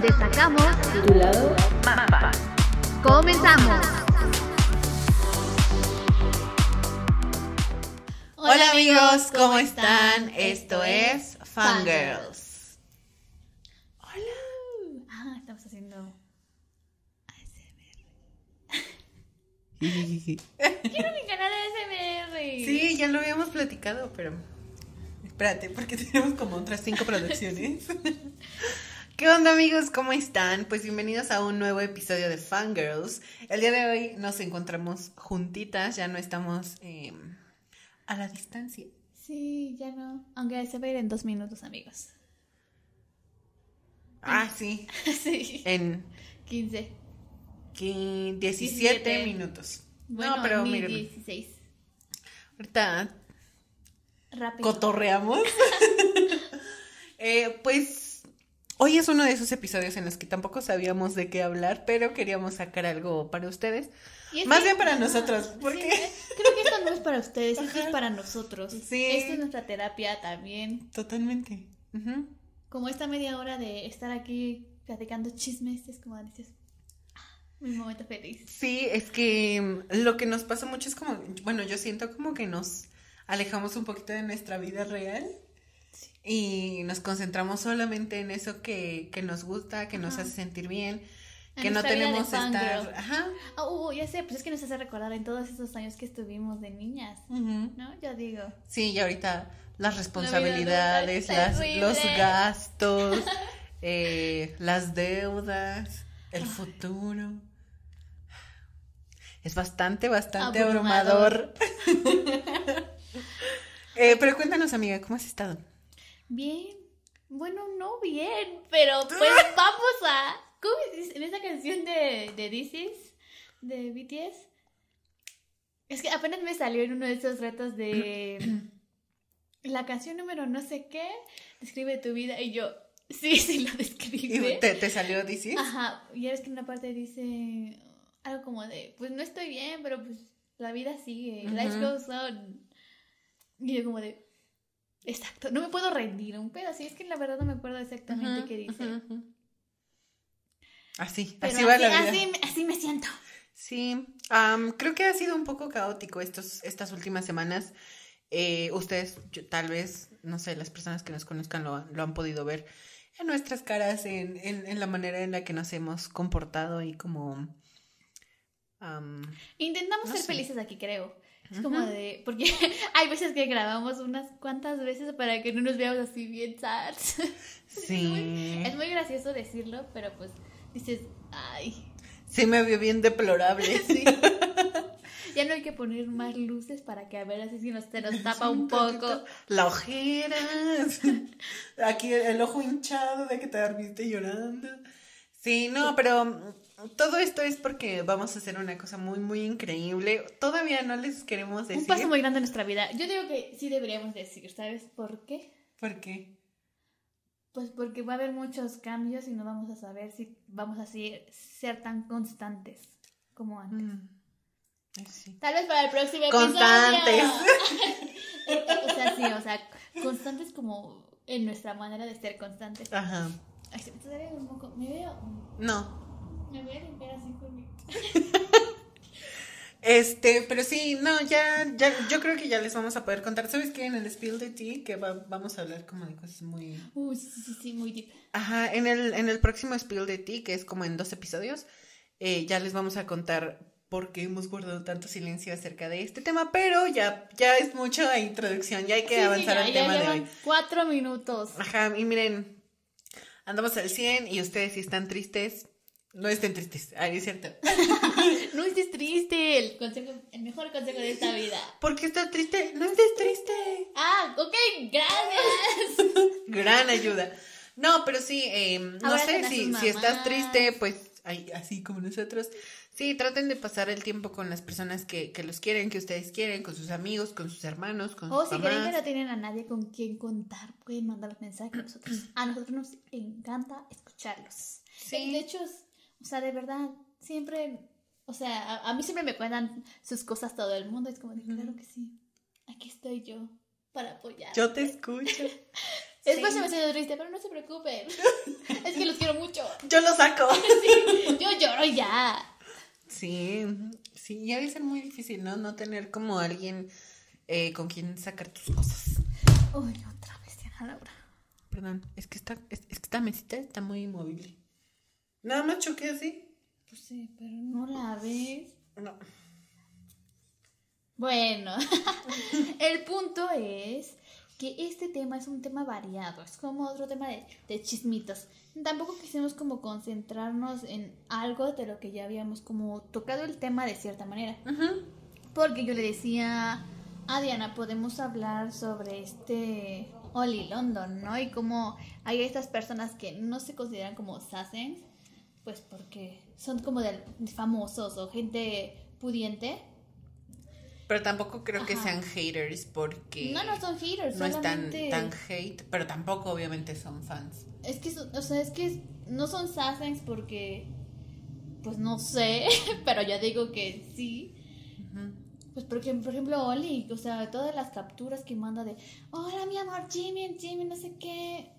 donde 0.00 0.16
sacamos 0.16 0.64
tu 0.92 1.14
lado 1.14 1.54
Mapa. 1.84 2.32
Comenzamos. 3.02 3.86
Hola 8.36 8.70
amigos, 8.70 9.30
¿cómo 9.34 9.58
están? 9.58 10.30
Esto 10.34 10.82
es 10.84 11.36
Fangirls. 11.44 12.78
Hola. 13.98 15.06
Ah, 15.10 15.36
estamos 15.38 15.66
haciendo. 15.66 16.14
Quiero 19.80 21.12
mi 21.12 21.26
canal 21.26 21.50
de 21.50 21.68
SMR. 21.74 22.64
Sí, 22.64 22.96
ya 22.96 23.08
lo 23.08 23.18
habíamos 23.18 23.50
platicado, 23.50 24.12
pero 24.14 24.32
espérate, 25.26 25.68
porque 25.68 25.98
tenemos 25.98 26.38
como 26.38 26.56
otras 26.56 26.80
cinco 26.82 27.04
producciones. 27.04 27.86
¿Qué 29.20 29.28
onda 29.28 29.52
amigos? 29.52 29.90
¿Cómo 29.90 30.12
están? 30.12 30.64
Pues 30.64 30.82
bienvenidos 30.82 31.30
a 31.30 31.44
un 31.44 31.58
nuevo 31.58 31.78
episodio 31.82 32.30
de 32.30 32.38
Fangirls. 32.38 33.20
El 33.50 33.60
día 33.60 33.70
de 33.70 33.90
hoy 33.90 34.14
nos 34.16 34.40
encontramos 34.40 35.12
juntitas, 35.14 35.96
ya 35.96 36.08
no 36.08 36.16
estamos 36.16 36.76
eh, 36.80 37.12
a 38.06 38.16
la 38.16 38.28
distancia. 38.28 38.86
Sí, 39.12 39.76
ya 39.78 39.92
no. 39.92 40.24
Aunque 40.36 40.66
se 40.66 40.78
va 40.78 40.86
a 40.86 40.90
ir 40.92 40.96
en 40.96 41.10
dos 41.10 41.26
minutos, 41.26 41.64
amigos. 41.64 42.08
Ah, 44.22 44.48
sí. 44.56 44.88
sí. 45.22 45.60
En 45.66 46.02
15. 46.46 46.88
17, 47.74 48.38
17. 48.38 49.24
minutos. 49.26 49.82
Bueno, 50.08 50.38
no, 50.38 50.42
pero 50.42 50.64
miren, 50.64 50.88
16. 50.88 51.46
ahorita 52.52 53.14
Rápido. 54.30 54.62
cotorreamos. 54.62 55.42
Eh, 57.22 57.60
pues 57.62 58.09
hoy 58.82 58.96
es 58.96 59.08
uno 59.08 59.24
de 59.24 59.32
esos 59.32 59.52
episodios 59.52 59.96
en 59.98 60.06
los 60.06 60.16
que 60.16 60.26
tampoco 60.26 60.62
sabíamos 60.62 61.14
de 61.14 61.28
qué 61.28 61.42
hablar, 61.42 61.84
pero 61.86 62.14
queríamos 62.14 62.54
sacar 62.54 62.86
algo 62.86 63.30
para 63.30 63.46
ustedes. 63.46 63.90
Más 64.46 64.62
bien 64.62 64.76
para 64.78 64.96
nosotros, 64.96 65.48
porque 65.60 65.90
sí, 65.90 66.34
Creo 66.36 66.54
que 66.54 66.60
esto 66.62 66.84
no 66.84 66.90
es 66.90 67.00
para 67.00 67.18
ustedes, 67.18 67.58
esto 67.58 67.78
es 67.78 67.86
para 67.88 68.08
nosotros. 68.10 68.72
Sí. 68.72 69.04
Esta 69.04 69.32
es 69.34 69.38
nuestra 69.38 69.66
terapia 69.66 70.20
también. 70.20 70.90
totalmente. 70.92 71.66
Como 72.70 72.88
esta 72.88 73.06
media 73.06 73.38
hora 73.38 73.58
de 73.58 73.86
estar 73.86 74.10
aquí 74.12 74.66
platicando 74.86 75.30
chismes, 75.30 75.86
es 75.88 75.98
como 75.98 76.16
dices, 76.22 76.48
"Ah, 77.14 77.20
mi 77.60 77.76
momento 77.76 78.04
feliz. 78.04 78.42
Sí, 78.48 78.86
es 78.90 79.10
que 79.10 79.60
mm, 79.60 79.96
lo 80.04 80.16
que 80.16 80.24
nos 80.26 80.44
pasa 80.44 80.64
mucho 80.66 80.88
es 80.88 80.94
como, 80.94 81.18
bueno, 81.42 81.62
yo 81.64 81.76
siento 81.76 82.16
como 82.16 82.32
que 82.32 82.46
nos 82.46 82.84
alejamos 83.26 83.76
un 83.76 83.84
poquito 83.84 84.12
de 84.12 84.22
nuestra 84.22 84.56
vida 84.58 84.84
real 84.84 85.26
y 86.24 86.82
nos 86.84 87.00
concentramos 87.00 87.60
solamente 87.60 88.20
en 88.20 88.30
eso 88.30 88.62
que, 88.62 89.08
que 89.12 89.22
nos 89.22 89.44
gusta, 89.44 89.88
que 89.88 89.98
nos 89.98 90.18
hace 90.18 90.30
sentir 90.30 90.68
bien, 90.68 91.02
En 91.56 91.62
que 91.62 91.70
no 91.70 91.82
tenemos 91.82 92.24
estar, 92.26 92.52
fangirl. 92.52 92.94
ajá, 92.94 93.26
Ah, 93.56 93.68
uh, 93.68 93.92
ya 93.92 94.06
sé, 94.06 94.22
pues 94.22 94.36
es 94.36 94.42
que 94.42 94.50
nos 94.50 94.62
hace 94.62 94.76
recordar 94.76 95.12
en 95.12 95.24
todos 95.24 95.48
esos 95.48 95.74
años 95.76 95.94
que 95.96 96.04
estuvimos 96.04 96.60
de 96.60 96.70
niñas. 96.70 97.18
¿no? 97.28 97.98
Yo 98.00 98.14
digo. 98.14 98.42
Sí, 98.68 98.90
y 98.92 98.98
ahorita 98.98 99.50
las 99.78 99.96
responsabilidades, 99.96 101.28
las, 101.28 101.58
los 101.78 101.98
gastos, 102.16 103.24
eh, 103.82 104.54
las 104.58 104.94
deudas, 104.94 106.04
el 106.32 106.44
futuro. 106.46 107.32
Es 109.42 109.54
bastante, 109.54 110.10
bastante 110.10 110.58
Abrumador. 110.60 111.54
abrumador. 111.86 112.84
Eh, 113.96 114.16
pero 114.18 114.34
cuéntanos, 114.36 114.72
amiga, 114.72 115.00
¿cómo 115.02 115.16
has 115.16 115.26
estado? 115.26 115.58
Bien. 116.30 116.76
Bueno, 117.28 117.66
no 117.76 118.00
bien, 118.00 118.60
pero 118.70 119.00
pues 119.08 119.20
vamos 119.56 119.94
a. 120.08 120.36
¿Cómo 120.62 120.74
es? 120.94 121.14
En 121.16 121.24
esa 121.24 121.40
canción 121.40 121.84
de, 121.84 122.32
de 122.36 122.48
This 122.48 122.72
Is, 122.74 123.14
de 123.60 123.90
BTS. 123.90 124.36
Es 125.88 126.02
que 126.02 126.10
apenas 126.10 126.40
me 126.42 126.54
salió 126.54 126.82
en 126.84 126.92
uno 126.92 127.06
de 127.06 127.14
esos 127.14 127.40
retos 127.40 127.76
de. 127.76 128.38
La 129.64 129.84
canción 129.86 130.16
número 130.16 130.46
no 130.46 130.62
sé 130.62 130.86
qué, 130.86 131.06
describe 131.60 131.98
tu 131.98 132.12
vida. 132.12 132.40
Y 132.40 132.52
yo, 132.52 132.72
sí, 133.10 133.36
sí 133.40 133.58
lo 133.66 133.74
¿Y 133.74 133.76
describe. 133.76 134.58
¿Te, 134.60 134.74
te 134.74 134.88
salió 134.88 135.24
DC? 135.24 135.56
Ajá, 135.58 136.08
y 136.14 136.28
es 136.28 136.40
que 136.40 136.46
en 136.46 136.52
una 136.52 136.64
parte 136.64 136.94
dice 136.94 137.76
algo 138.22 138.44
como 138.44 138.64
de, 138.68 138.94
pues 138.98 139.10
no 139.10 139.20
estoy 139.20 139.48
bien, 139.48 139.82
pero 139.82 140.02
pues 140.02 140.18
la 140.58 140.70
vida 140.70 140.96
sigue, 141.04 141.48
life 141.48 141.76
Ujú. 141.76 141.80
goes 141.80 142.08
on. 142.08 142.60
Y 143.58 143.74
yo 143.74 143.84
como 143.84 144.00
de, 144.00 144.29
exacto, 145.04 145.50
no 145.50 145.60
me 145.60 145.68
puedo 145.68 145.90
rendir, 145.90 146.38
un 146.38 146.50
pedo 146.50 146.68
así, 146.70 146.86
es 146.86 146.94
que 146.94 147.04
la 147.04 147.16
verdad 147.16 147.38
no 147.38 147.44
me 147.46 147.52
acuerdo 147.52 147.78
exactamente 147.78 148.44
qué 148.46 148.56
dice. 148.56 149.00
Así, 150.98 151.38
Pero 151.40 151.54
así 151.54 151.64
va 151.64 151.72
así, 151.74 151.82
la 151.82 151.88
vida. 151.88 152.10
así, 152.10 152.26
me- 152.26 152.40
así 152.48 152.64
me 152.64 152.74
siento. 152.74 153.08
Sí, 153.54 154.06
am, 154.28 154.72
creo 154.72 154.94
que 154.94 155.04
ha 155.04 155.14
sido 155.14 155.34
un 155.36 155.44
poco 155.44 155.68
caótico 155.68 156.20
estos, 156.20 156.62
estas 156.64 156.92
últimas 156.92 157.24
semanas. 157.24 157.72
Eh, 158.30 158.70
ustedes, 158.72 159.18
yo- 159.32 159.46
tal 159.48 159.68
vez, 159.68 160.10
no 160.22 160.38
sé, 160.38 160.56
las 160.56 160.70
personas 160.70 161.02
que 161.02 161.12
nos 161.12 161.24
conozcan 161.24 161.64
lo, 161.64 161.84
lo 161.86 162.02
han 162.02 162.14
podido 162.14 162.44
ver 162.44 162.66
en 163.18 163.26
nuestras 163.26 163.62
caras, 163.62 164.04
en, 164.06 164.36
en, 164.38 164.66
en 164.66 164.80
la 164.80 164.86
manera 164.86 165.20
en 165.20 165.30
la 165.32 165.44
que 165.44 165.52
nos 165.52 165.72
hemos 165.72 166.08
comportado 166.08 166.80
y 166.82 166.94
como... 166.94 167.48
am, 168.78 169.22
Intentamos 169.58 170.06
No 170.08 170.12
ser 170.12 170.22
sé. 170.22 170.26
felices 170.28 170.58
aquí, 170.58 170.76
creo. 170.78 171.14
Es 171.50 171.60
como 171.60 171.80
de, 171.80 172.22
porque 172.24 172.44
hay 172.94 173.08
veces 173.08 173.32
que 173.32 173.46
grabamos 173.46 173.98
unas 173.98 174.30
cuantas 174.40 174.78
veces 174.78 175.12
para 175.14 175.42
que 175.42 175.52
no 175.52 175.60
nos 175.60 175.76
veamos 175.76 176.08
así 176.08 176.26
bien 176.26 176.58
sad. 176.60 176.94
sí, 177.66 178.62
Es 178.64 178.76
muy 178.76 178.88
gracioso 178.88 179.32
decirlo, 179.32 179.86
pero 179.92 180.12
pues 180.16 180.30
dices, 180.74 181.00
ay, 181.32 181.84
sí 182.28 182.46
me 182.46 182.62
vio 182.62 182.78
bien 182.78 183.02
deplorable. 183.02 183.80
Sí. 183.86 184.04
Ya 185.36 185.44
no 185.44 185.54
hay 185.54 185.62
que 185.62 185.72
poner 185.72 186.08
más 186.08 186.36
luces 186.36 186.82
para 186.82 187.08
que 187.08 187.16
a 187.16 187.24
ver 187.24 187.40
así 187.40 187.60
si 187.60 187.70
nos, 187.70 187.84
se 187.84 188.00
nos 188.00 188.20
tapa 188.24 188.50
un 188.50 188.66
poco. 188.66 189.24
La 189.46 189.66
ojera. 189.66 190.36
Aquí 191.84 192.12
el 192.12 192.42
ojo 192.42 192.60
hinchado 192.60 193.26
de 193.26 193.38
que 193.38 193.46
te 193.46 193.58
dormiste 193.58 194.08
llorando. 194.08 194.68
Sí, 195.40 195.68
no, 195.72 195.96
pero 195.96 196.26
mm, 196.26 196.90
todo 196.96 197.16
esto 197.16 197.40
es 197.40 197.56
porque 197.56 198.02
vamos 198.02 198.36
a 198.36 198.38
hacer 198.38 198.58
una 198.58 198.76
cosa 198.76 198.98
muy, 198.98 199.18
muy 199.18 199.40
increíble. 199.40 200.26
Todavía 200.38 200.82
no 200.82 200.96
les 200.96 201.24
queremos 201.24 201.66
decir. 201.66 201.80
Un 201.80 201.86
paso 201.86 202.08
muy 202.08 202.20
grande 202.20 202.38
en 202.38 202.42
nuestra 202.42 202.62
vida. 202.62 202.90
Yo 202.92 203.06
digo 203.06 203.26
que 203.26 203.56
sí 203.58 203.70
deberíamos 203.70 204.12
decir, 204.12 204.50
¿sabes 204.52 204.82
por 204.94 205.24
qué? 205.24 205.50
¿Por 205.80 205.98
qué? 206.00 206.38
Pues 207.52 207.70
porque 207.70 208.02
va 208.02 208.12
a 208.12 208.16
haber 208.16 208.32
muchos 208.32 208.76
cambios 208.76 209.28
y 209.28 209.32
no 209.32 209.44
vamos 209.44 209.70
a 209.70 209.76
saber 209.76 210.12
si 210.12 210.36
vamos 210.46 210.78
a 210.78 210.84
ser, 210.84 211.26
ser 211.32 211.82
tan 211.82 212.06
constantes 212.06 212.78
como 213.32 213.60
antes. 213.60 213.82
Mm, 213.82 215.06
sí. 215.08 215.38
Tal 215.40 215.54
vez 215.54 215.64
para 215.64 215.84
el 215.84 215.90
próximo 215.90 216.26
Constantes. 216.30 217.24
episodio. 217.24 218.84
o 218.86 218.94
sea, 218.94 219.16
sí, 219.16 219.24
o 219.24 219.40
sea, 219.40 219.60
constantes 220.02 220.52
como 220.52 221.08
en 221.26 221.46
nuestra 221.46 221.72
manera 221.72 222.04
de 222.04 222.14
ser 222.14 222.36
constantes. 222.36 222.92
Ajá. 222.92 223.30
Ay, 223.72 223.80
me 223.86 223.96
está 223.98 224.10
saliendo 224.10 224.36
un 224.40 224.48
poco. 224.48 224.72
Me 224.76 224.88
veo. 224.88 225.14
No. 225.58 226.48
Me 226.52 226.62
voy 226.62 226.76
a 226.76 226.80
limpiar 226.80 227.10
así 227.14 227.32
con 227.40 227.54
mi. 227.56 227.66
Este, 229.82 230.44
pero 230.46 230.62
sí, 230.62 230.98
no, 231.00 231.22
ya, 231.22 231.66
ya, 231.74 231.90
yo 232.08 232.20
creo 232.20 232.36
que 232.36 232.48
ya 232.48 232.60
les 232.60 232.74
vamos 232.74 232.96
a 232.96 233.04
poder 233.06 233.22
contar. 233.22 233.48
¿Sabes 233.48 233.70
qué? 233.70 233.86
En 233.86 233.94
el 233.94 234.04
Spill 234.10 234.38
de 234.38 234.50
Tea, 234.50 234.84
que 234.84 234.96
va- 234.96 235.24
vamos 235.28 235.58
a 235.58 235.62
hablar 235.62 235.86
como 235.86 236.04
de 236.04 236.14
cosas 236.16 236.42
muy. 236.42 236.78
Uy, 236.94 237.16
sí, 237.16 237.30
sí, 237.30 237.54
sí, 237.62 237.72
muy 237.72 237.90
deep. 237.92 238.10
Ajá, 238.32 238.70
en 238.74 238.86
el, 238.86 239.14
en 239.14 239.30
el 239.30 239.40
próximo 239.40 239.74
Spill 239.78 240.04
de 240.04 240.18
Tea, 240.18 240.44
que 240.44 240.52
es 240.52 240.66
como 240.66 240.84
en 240.84 240.98
dos 240.98 241.14
episodios, 241.14 241.64
eh, 242.18 242.44
ya 242.44 242.60
les 242.60 242.74
vamos 242.74 242.98
a 242.98 243.06
contar 243.06 243.58
por 243.88 244.12
qué 244.12 244.24
hemos 244.24 244.48
guardado 244.48 244.84
tanto 244.84 245.08
silencio 245.08 245.54
acerca 245.54 245.88
de 245.88 246.02
este 246.02 246.20
tema, 246.20 246.52
pero 246.52 246.86
ya, 246.86 247.30
ya 247.38 247.56
es 247.56 247.74
mucha 247.74 248.18
introducción, 248.18 248.86
ya 248.86 248.96
hay 248.96 249.02
que 249.04 249.14
Sí, 249.14 249.14
sí, 249.14 249.20
avanzar 249.22 249.54
ya, 249.56 249.60
al 249.64 249.72
ya 249.72 249.80
tema 249.82 249.94
de 249.96 250.08
hoy. 250.08 250.26
Cuatro 250.44 250.84
minutos. 250.84 251.52
Ajá, 251.56 251.96
y 251.96 252.04
miren, 252.04 252.59
andamos 253.50 253.76
al 253.76 253.90
100 253.90 254.28
y 254.32 254.40
ustedes 254.40 254.74
si 254.74 254.80
están 254.80 255.08
tristes, 255.08 255.66
no 256.12 256.28
estén 256.28 256.54
tristes, 256.54 256.94
ay, 256.96 257.18
es 257.18 257.24
cierto. 257.24 257.48
No 258.54 258.64
estés 258.66 258.90
triste. 258.90 259.58
El, 259.58 259.78
consejo, 259.78 260.12
el 260.32 260.42
mejor 260.42 260.70
consejo 260.70 260.98
de 260.98 261.12
esta 261.12 261.34
vida. 261.34 261.58
¿Por 261.80 261.96
qué 261.96 262.06
estás 262.06 262.30
triste? 262.30 262.72
No 262.74 262.84
estés 262.84 263.14
triste. 263.16 263.52
Ah, 263.94 264.36
ok, 264.36 264.54
gracias. 264.92 266.06
Gran 266.46 266.90
ayuda. 266.90 267.32
No, 267.76 268.04
pero 268.04 268.20
sí, 268.20 268.42
eh, 268.46 268.78
no 268.78 269.18
sé, 269.18 269.48
si, 269.48 269.72
si 269.72 269.88
estás 269.88 270.24
triste, 270.24 270.72
pues 270.72 271.09
ay, 271.30 271.50
así 271.54 271.82
como 271.82 272.00
nosotros, 272.00 272.48
sí, 272.92 273.14
traten 273.14 273.48
de 273.48 273.56
pasar 273.56 273.88
el 273.88 274.02
tiempo 274.02 274.32
con 274.32 274.50
las 274.50 274.62
personas 274.62 275.04
que, 275.04 275.32
que 275.32 275.42
los 275.42 275.60
quieren, 275.60 275.88
que 275.90 275.98
ustedes 275.98 276.32
quieren, 276.32 276.62
con 276.62 276.74
sus 276.74 276.90
amigos, 276.90 277.32
con 277.32 277.48
sus 277.50 277.64
hermanos, 277.64 278.14
con 278.16 278.30
O 278.32 278.40
sus 278.42 278.50
si 278.50 278.56
creen 278.56 278.74
que 278.74 278.78
mamás. 278.80 278.94
no 278.94 279.02
tienen 279.04 279.28
a 279.28 279.36
nadie 279.36 279.66
con 279.66 279.82
quien 279.90 280.16
contar, 280.18 280.74
pueden 280.84 281.06
mandar 281.06 281.36
mensajes 281.40 281.74
a 281.78 281.82
nosotros. 281.82 282.16
A 282.34 282.46
nosotros 282.46 282.70
nos 282.70 282.96
encanta 283.12 283.86
escucharlos. 283.90 284.80
Sí. 284.96 285.32
De 285.32 285.38
hecho, 285.38 285.58
o 286.20 286.24
sea, 286.24 286.40
de 286.40 286.52
verdad, 286.52 286.90
siempre, 287.20 287.78
o 288.26 288.32
sea, 288.32 288.76
a, 288.76 288.90
a 288.90 288.94
mí 288.94 289.02
siempre 289.02 289.24
me 289.24 289.36
cuentan 289.36 289.84
sus 290.02 290.24
cosas 290.24 290.54
todo 290.54 290.74
el 290.74 290.90
mundo. 290.90 291.08
Es 291.10 291.18
como 291.18 291.34
de, 291.34 291.42
claro 291.42 291.74
que 291.76 291.84
sí, 291.84 292.18
aquí 292.66 292.88
estoy 292.88 293.22
yo 293.22 293.48
para 293.92 294.12
apoyar. 294.12 294.52
Yo 294.54 294.72
te 294.72 294.82
escucho. 294.82 295.44
Después 296.24 296.52
Sí. 296.52 296.58
se 296.58 296.62
me 296.64 296.68
siento 296.68 296.90
triste, 296.92 297.16
pero 297.16 297.30
no 297.30 297.38
se 297.40 297.48
preocupen. 297.48 298.06
es 298.86 298.94
que 298.94 299.06
los 299.06 299.16
quiero 299.16 299.34
mucho. 299.34 299.62
Yo 299.88 300.00
lo 300.00 300.14
saco. 300.14 300.48
Sí, 300.82 301.36
yo 301.40 301.50
lloro 301.58 301.84
y 301.84 301.94
ya. 301.94 302.36
Sí, 303.08 303.66
sí, 304.14 304.46
ya 304.46 304.58
debe 304.58 304.70
ser 304.70 304.82
muy 304.82 305.00
difícil, 305.00 305.42
¿no? 305.42 305.56
No 305.56 305.74
tener 305.74 306.10
como 306.10 306.38
alguien 306.38 306.88
eh, 307.48 307.72
con 307.72 307.88
quien 307.88 308.16
sacar 308.18 308.48
tus 308.48 308.74
cosas. 308.74 309.16
Uy, 309.74 309.92
otra 310.16 310.38
vez, 310.44 310.58
Diana 310.60 310.86
Laura. 310.86 311.12
Perdón, 311.70 312.04
es 312.16 312.26
que 312.26 312.38
esta, 312.38 312.54
es, 312.68 312.80
es 312.88 312.98
que 313.00 313.06
esta 313.06 313.20
mesita 313.20 313.56
está 313.56 313.80
muy 313.80 314.02
inmovible. 314.02 314.56
Nada 315.42 315.62
más 315.62 315.78
choqué 315.78 316.10
así. 316.10 316.44
Pues 316.88 317.00
sí, 317.02 317.30
pero 317.38 317.50
no 317.50 317.86
la 317.86 318.16
ves. 318.16 318.72
No. 318.96 319.18
Bueno, 321.16 321.74
el 322.78 323.04
punto 323.04 323.48
es 323.50 324.14
que 324.60 324.76
este 324.76 325.08
tema 325.08 325.38
es 325.38 325.48
un 325.48 325.62
tema 325.62 325.84
variado, 325.84 326.42
es 326.42 326.58
como 326.58 326.86
otro 326.86 327.08
tema 327.08 327.28
de, 327.28 327.46
de 327.66 327.80
chismitos. 327.80 328.46
Tampoco 328.84 329.16
quisimos 329.18 329.54
como 329.54 329.80
concentrarnos 329.80 330.84
en 330.84 331.16
algo 331.30 331.72
de 331.72 331.86
lo 331.86 331.98
que 331.98 332.12
ya 332.12 332.26
habíamos 332.26 332.60
como 332.60 333.00
tocado 333.00 333.44
el 333.44 333.56
tema 333.56 333.86
de 333.86 333.94
cierta 333.94 334.26
manera. 334.26 334.58
Porque 335.54 335.86
yo 335.86 335.94
le 335.94 336.02
decía 336.02 336.84
a 337.26 337.40
Diana, 337.40 337.74
podemos 337.74 338.20
hablar 338.20 338.70
sobre 338.70 339.22
este 339.22 340.12
Oli 340.34 340.68
London, 340.68 341.22
¿no? 341.22 341.38
Y 341.38 341.50
cómo 341.50 341.96
hay 342.24 342.42
estas 342.42 342.68
personas 342.68 343.12
que 343.12 343.32
no 343.40 343.60
se 343.60 343.74
consideran 343.74 344.14
como 344.14 344.40
sassens, 344.40 344.98
pues 345.64 345.80
porque 345.80 346.42
son 346.58 346.80
como 346.80 347.00
de 347.00 347.18
famosos 347.54 348.18
o 348.18 348.30
gente 348.30 348.94
pudiente. 349.20 349.80
Pero 351.10 351.24
tampoco 351.24 351.64
creo 351.64 351.84
que 351.84 351.96
sean 351.96 352.22
haters 352.22 352.84
porque 352.84 353.50
No, 353.52 353.64
no 353.64 353.80
son 353.80 353.98
haters, 353.98 354.36
no 354.36 354.44
es 354.44 354.60
tan, 354.60 354.92
tan 355.10 355.30
hate, 355.48 355.82
pero 355.90 356.06
tampoco 356.06 356.52
obviamente 356.52 356.94
son 356.94 357.20
fans. 357.24 357.66
Es 357.82 357.98
que, 357.98 358.10
o 358.16 358.40
sea, 358.40 358.60
es 358.60 358.70
que 358.70 359.02
no 359.26 359.48
son 359.48 359.66
sassens 359.66 360.20
porque, 360.20 360.86
pues 361.82 361.98
no 361.98 362.20
sé, 362.20 362.68
pero 363.04 363.22
yo 363.22 363.40
digo 363.40 363.72
que 363.72 364.08
sí. 364.14 364.54
Pues 365.74 365.84
porque, 365.84 366.14
por 366.14 366.32
ejemplo, 366.32 366.64
Oli, 366.68 367.08
o 367.10 367.16
sea, 367.16 367.50
todas 367.50 367.74
las 367.74 367.90
capturas 367.90 368.44
que 368.44 368.54
manda 368.54 368.84
de, 368.84 368.94
hola 369.32 369.66
mi 369.66 369.78
amor, 369.78 370.06
Jimmy, 370.08 370.56
Jimmy, 370.60 370.84
no 370.84 370.94
sé 370.94 371.16
qué. 371.18 371.72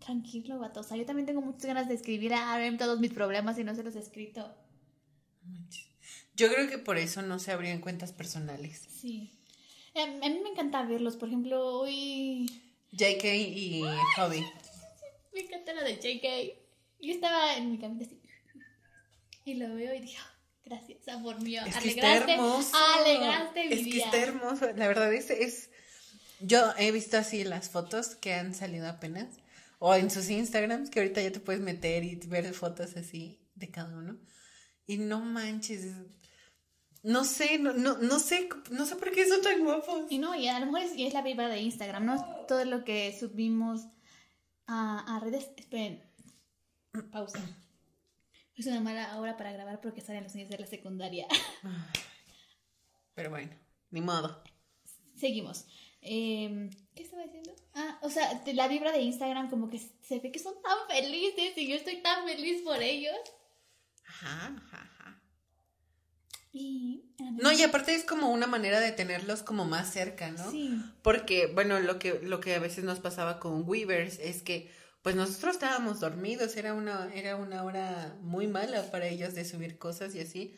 Tranquilo, 0.00 0.58
vato. 0.58 0.80
O 0.80 0.82
sea, 0.82 0.98
yo 0.98 1.06
también 1.06 1.24
tengo 1.24 1.40
muchas 1.40 1.64
ganas 1.64 1.88
de 1.88 1.94
escribir 1.94 2.34
a 2.34 2.52
Arem 2.52 2.76
todos 2.76 3.00
mis 3.00 3.14
problemas 3.14 3.58
y 3.58 3.64
no 3.64 3.74
se 3.74 3.82
los 3.82 3.96
he 3.96 4.00
escrito. 4.00 4.54
Manches. 5.44 5.85
Yo 6.36 6.52
creo 6.52 6.68
que 6.68 6.78
por 6.78 6.98
eso 6.98 7.22
no 7.22 7.38
se 7.38 7.50
abrían 7.52 7.80
cuentas 7.80 8.12
personales. 8.12 8.82
Sí. 9.00 9.30
Eh, 9.94 10.02
A, 10.02 10.06
mí 10.28 10.40
me 10.42 10.50
encanta 10.50 10.82
verlos. 10.82 11.16
Por 11.16 11.28
ejemplo, 11.28 11.80
hoy 11.80 12.46
JK 12.92 13.24
y 13.24 13.82
Hobby. 14.16 14.44
me 15.32 15.40
encanta 15.40 15.72
la 15.74 15.82
de 15.82 15.96
JK. 15.96 16.58
Yo 17.00 17.12
estaba 17.12 17.56
en 17.56 17.72
mi 17.72 17.78
camita 17.78 18.04
así. 18.04 18.20
Y 19.44 19.54
lo 19.54 19.74
veo 19.74 19.94
y 19.94 20.00
dije, 20.00 20.18
"Ah, 20.20 20.34
gracias, 20.64 21.06
amor 21.08 21.40
mío. 21.40 21.62
Es 21.66 21.76
que 21.76 21.88
está 21.90 22.06
alegraste, 22.08 22.32
hermoso. 22.34 22.76
alegraste 22.98 23.64
mi 23.68 23.72
Es 23.74 23.86
que 23.86 23.98
está 23.98 24.16
hermoso. 24.18 24.72
La 24.76 24.88
verdad 24.88 25.12
es, 25.14 25.30
es. 25.30 25.70
Yo 26.40 26.72
he 26.78 26.90
visto 26.92 27.16
así 27.16 27.44
las 27.44 27.70
fotos 27.70 28.14
que 28.16 28.34
han 28.34 28.54
salido 28.54 28.88
apenas. 28.88 29.28
O 29.78 29.94
en 29.94 30.10
sus 30.10 30.28
Instagrams, 30.30 30.90
que 30.90 31.00
ahorita 31.00 31.20
ya 31.22 31.30
te 31.32 31.40
puedes 31.40 31.60
meter 31.62 32.02
y 32.04 32.16
ver 32.16 32.52
fotos 32.54 32.96
así 32.96 33.38
de 33.54 33.70
cada 33.70 33.96
uno. 33.96 34.16
Y 34.86 34.96
no 34.98 35.20
manches. 35.20 35.86
No 37.06 37.22
sé, 37.22 37.60
no, 37.60 37.72
no, 37.72 37.98
no 37.98 38.18
sé, 38.18 38.48
no 38.72 38.84
sé 38.84 38.96
por 38.96 39.12
qué 39.12 39.28
son 39.28 39.40
tan 39.40 39.62
guapos. 39.62 40.10
Y 40.10 40.18
no, 40.18 40.34
y 40.34 40.48
a 40.48 40.58
lo 40.58 40.66
mejor 40.66 40.80
es, 40.80 40.96
y 40.96 41.06
es 41.06 41.14
la 41.14 41.22
vibra 41.22 41.48
de 41.48 41.60
Instagram, 41.60 42.04
¿no? 42.04 42.20
Todo 42.48 42.64
lo 42.64 42.82
que 42.82 43.16
subimos 43.16 43.86
a, 44.66 45.14
a 45.14 45.20
redes. 45.20 45.48
Esperen. 45.56 46.02
Pausa. 47.12 47.38
Es 48.56 48.66
una 48.66 48.80
mala 48.80 49.20
hora 49.20 49.36
para 49.36 49.52
grabar 49.52 49.80
porque 49.80 50.00
salen 50.00 50.24
los 50.24 50.34
niños 50.34 50.50
de 50.50 50.58
la 50.58 50.66
secundaria. 50.66 51.28
Pero 53.14 53.30
bueno, 53.30 53.52
ni 53.90 54.00
modo. 54.00 54.42
Seguimos. 55.14 55.64
Eh, 56.00 56.70
¿Qué 56.96 57.04
estaba 57.04 57.22
diciendo? 57.22 57.54
Ah, 57.74 58.00
o 58.02 58.10
sea, 58.10 58.42
la 58.52 58.66
vibra 58.66 58.90
de 58.90 59.02
Instagram 59.02 59.48
como 59.48 59.68
que 59.70 59.78
se 59.78 60.18
ve 60.18 60.32
que 60.32 60.40
son 60.40 60.54
tan 60.60 60.78
felices 60.88 61.56
y 61.56 61.68
yo 61.68 61.76
estoy 61.76 62.02
tan 62.02 62.26
feliz 62.26 62.62
por 62.62 62.82
ellos. 62.82 63.14
Ajá, 64.08 64.56
ajá. 64.72 64.95
Y... 66.58 67.04
No, 67.42 67.52
y 67.52 67.62
aparte 67.62 67.94
es 67.94 68.04
como 68.04 68.30
una 68.30 68.46
manera 68.46 68.80
de 68.80 68.92
tenerlos 68.92 69.42
como 69.42 69.66
más 69.66 69.92
cerca, 69.92 70.30
¿no? 70.30 70.50
Sí. 70.50 70.80
Porque, 71.02 71.48
bueno, 71.48 71.78
lo 71.80 71.98
que, 71.98 72.20
lo 72.22 72.40
que 72.40 72.54
a 72.54 72.58
veces 72.58 72.84
nos 72.84 72.98
pasaba 73.00 73.38
con 73.38 73.68
Weavers 73.68 74.18
es 74.20 74.42
que, 74.42 74.70
pues 75.02 75.16
nosotros 75.16 75.54
estábamos 75.54 76.00
dormidos, 76.00 76.56
era 76.56 76.72
una, 76.72 77.12
era 77.12 77.36
una 77.36 77.62
hora 77.62 78.16
muy 78.22 78.46
mala 78.46 78.90
para 78.90 79.06
ellos 79.06 79.34
de 79.34 79.44
subir 79.44 79.78
cosas 79.78 80.14
y 80.14 80.20
así. 80.20 80.54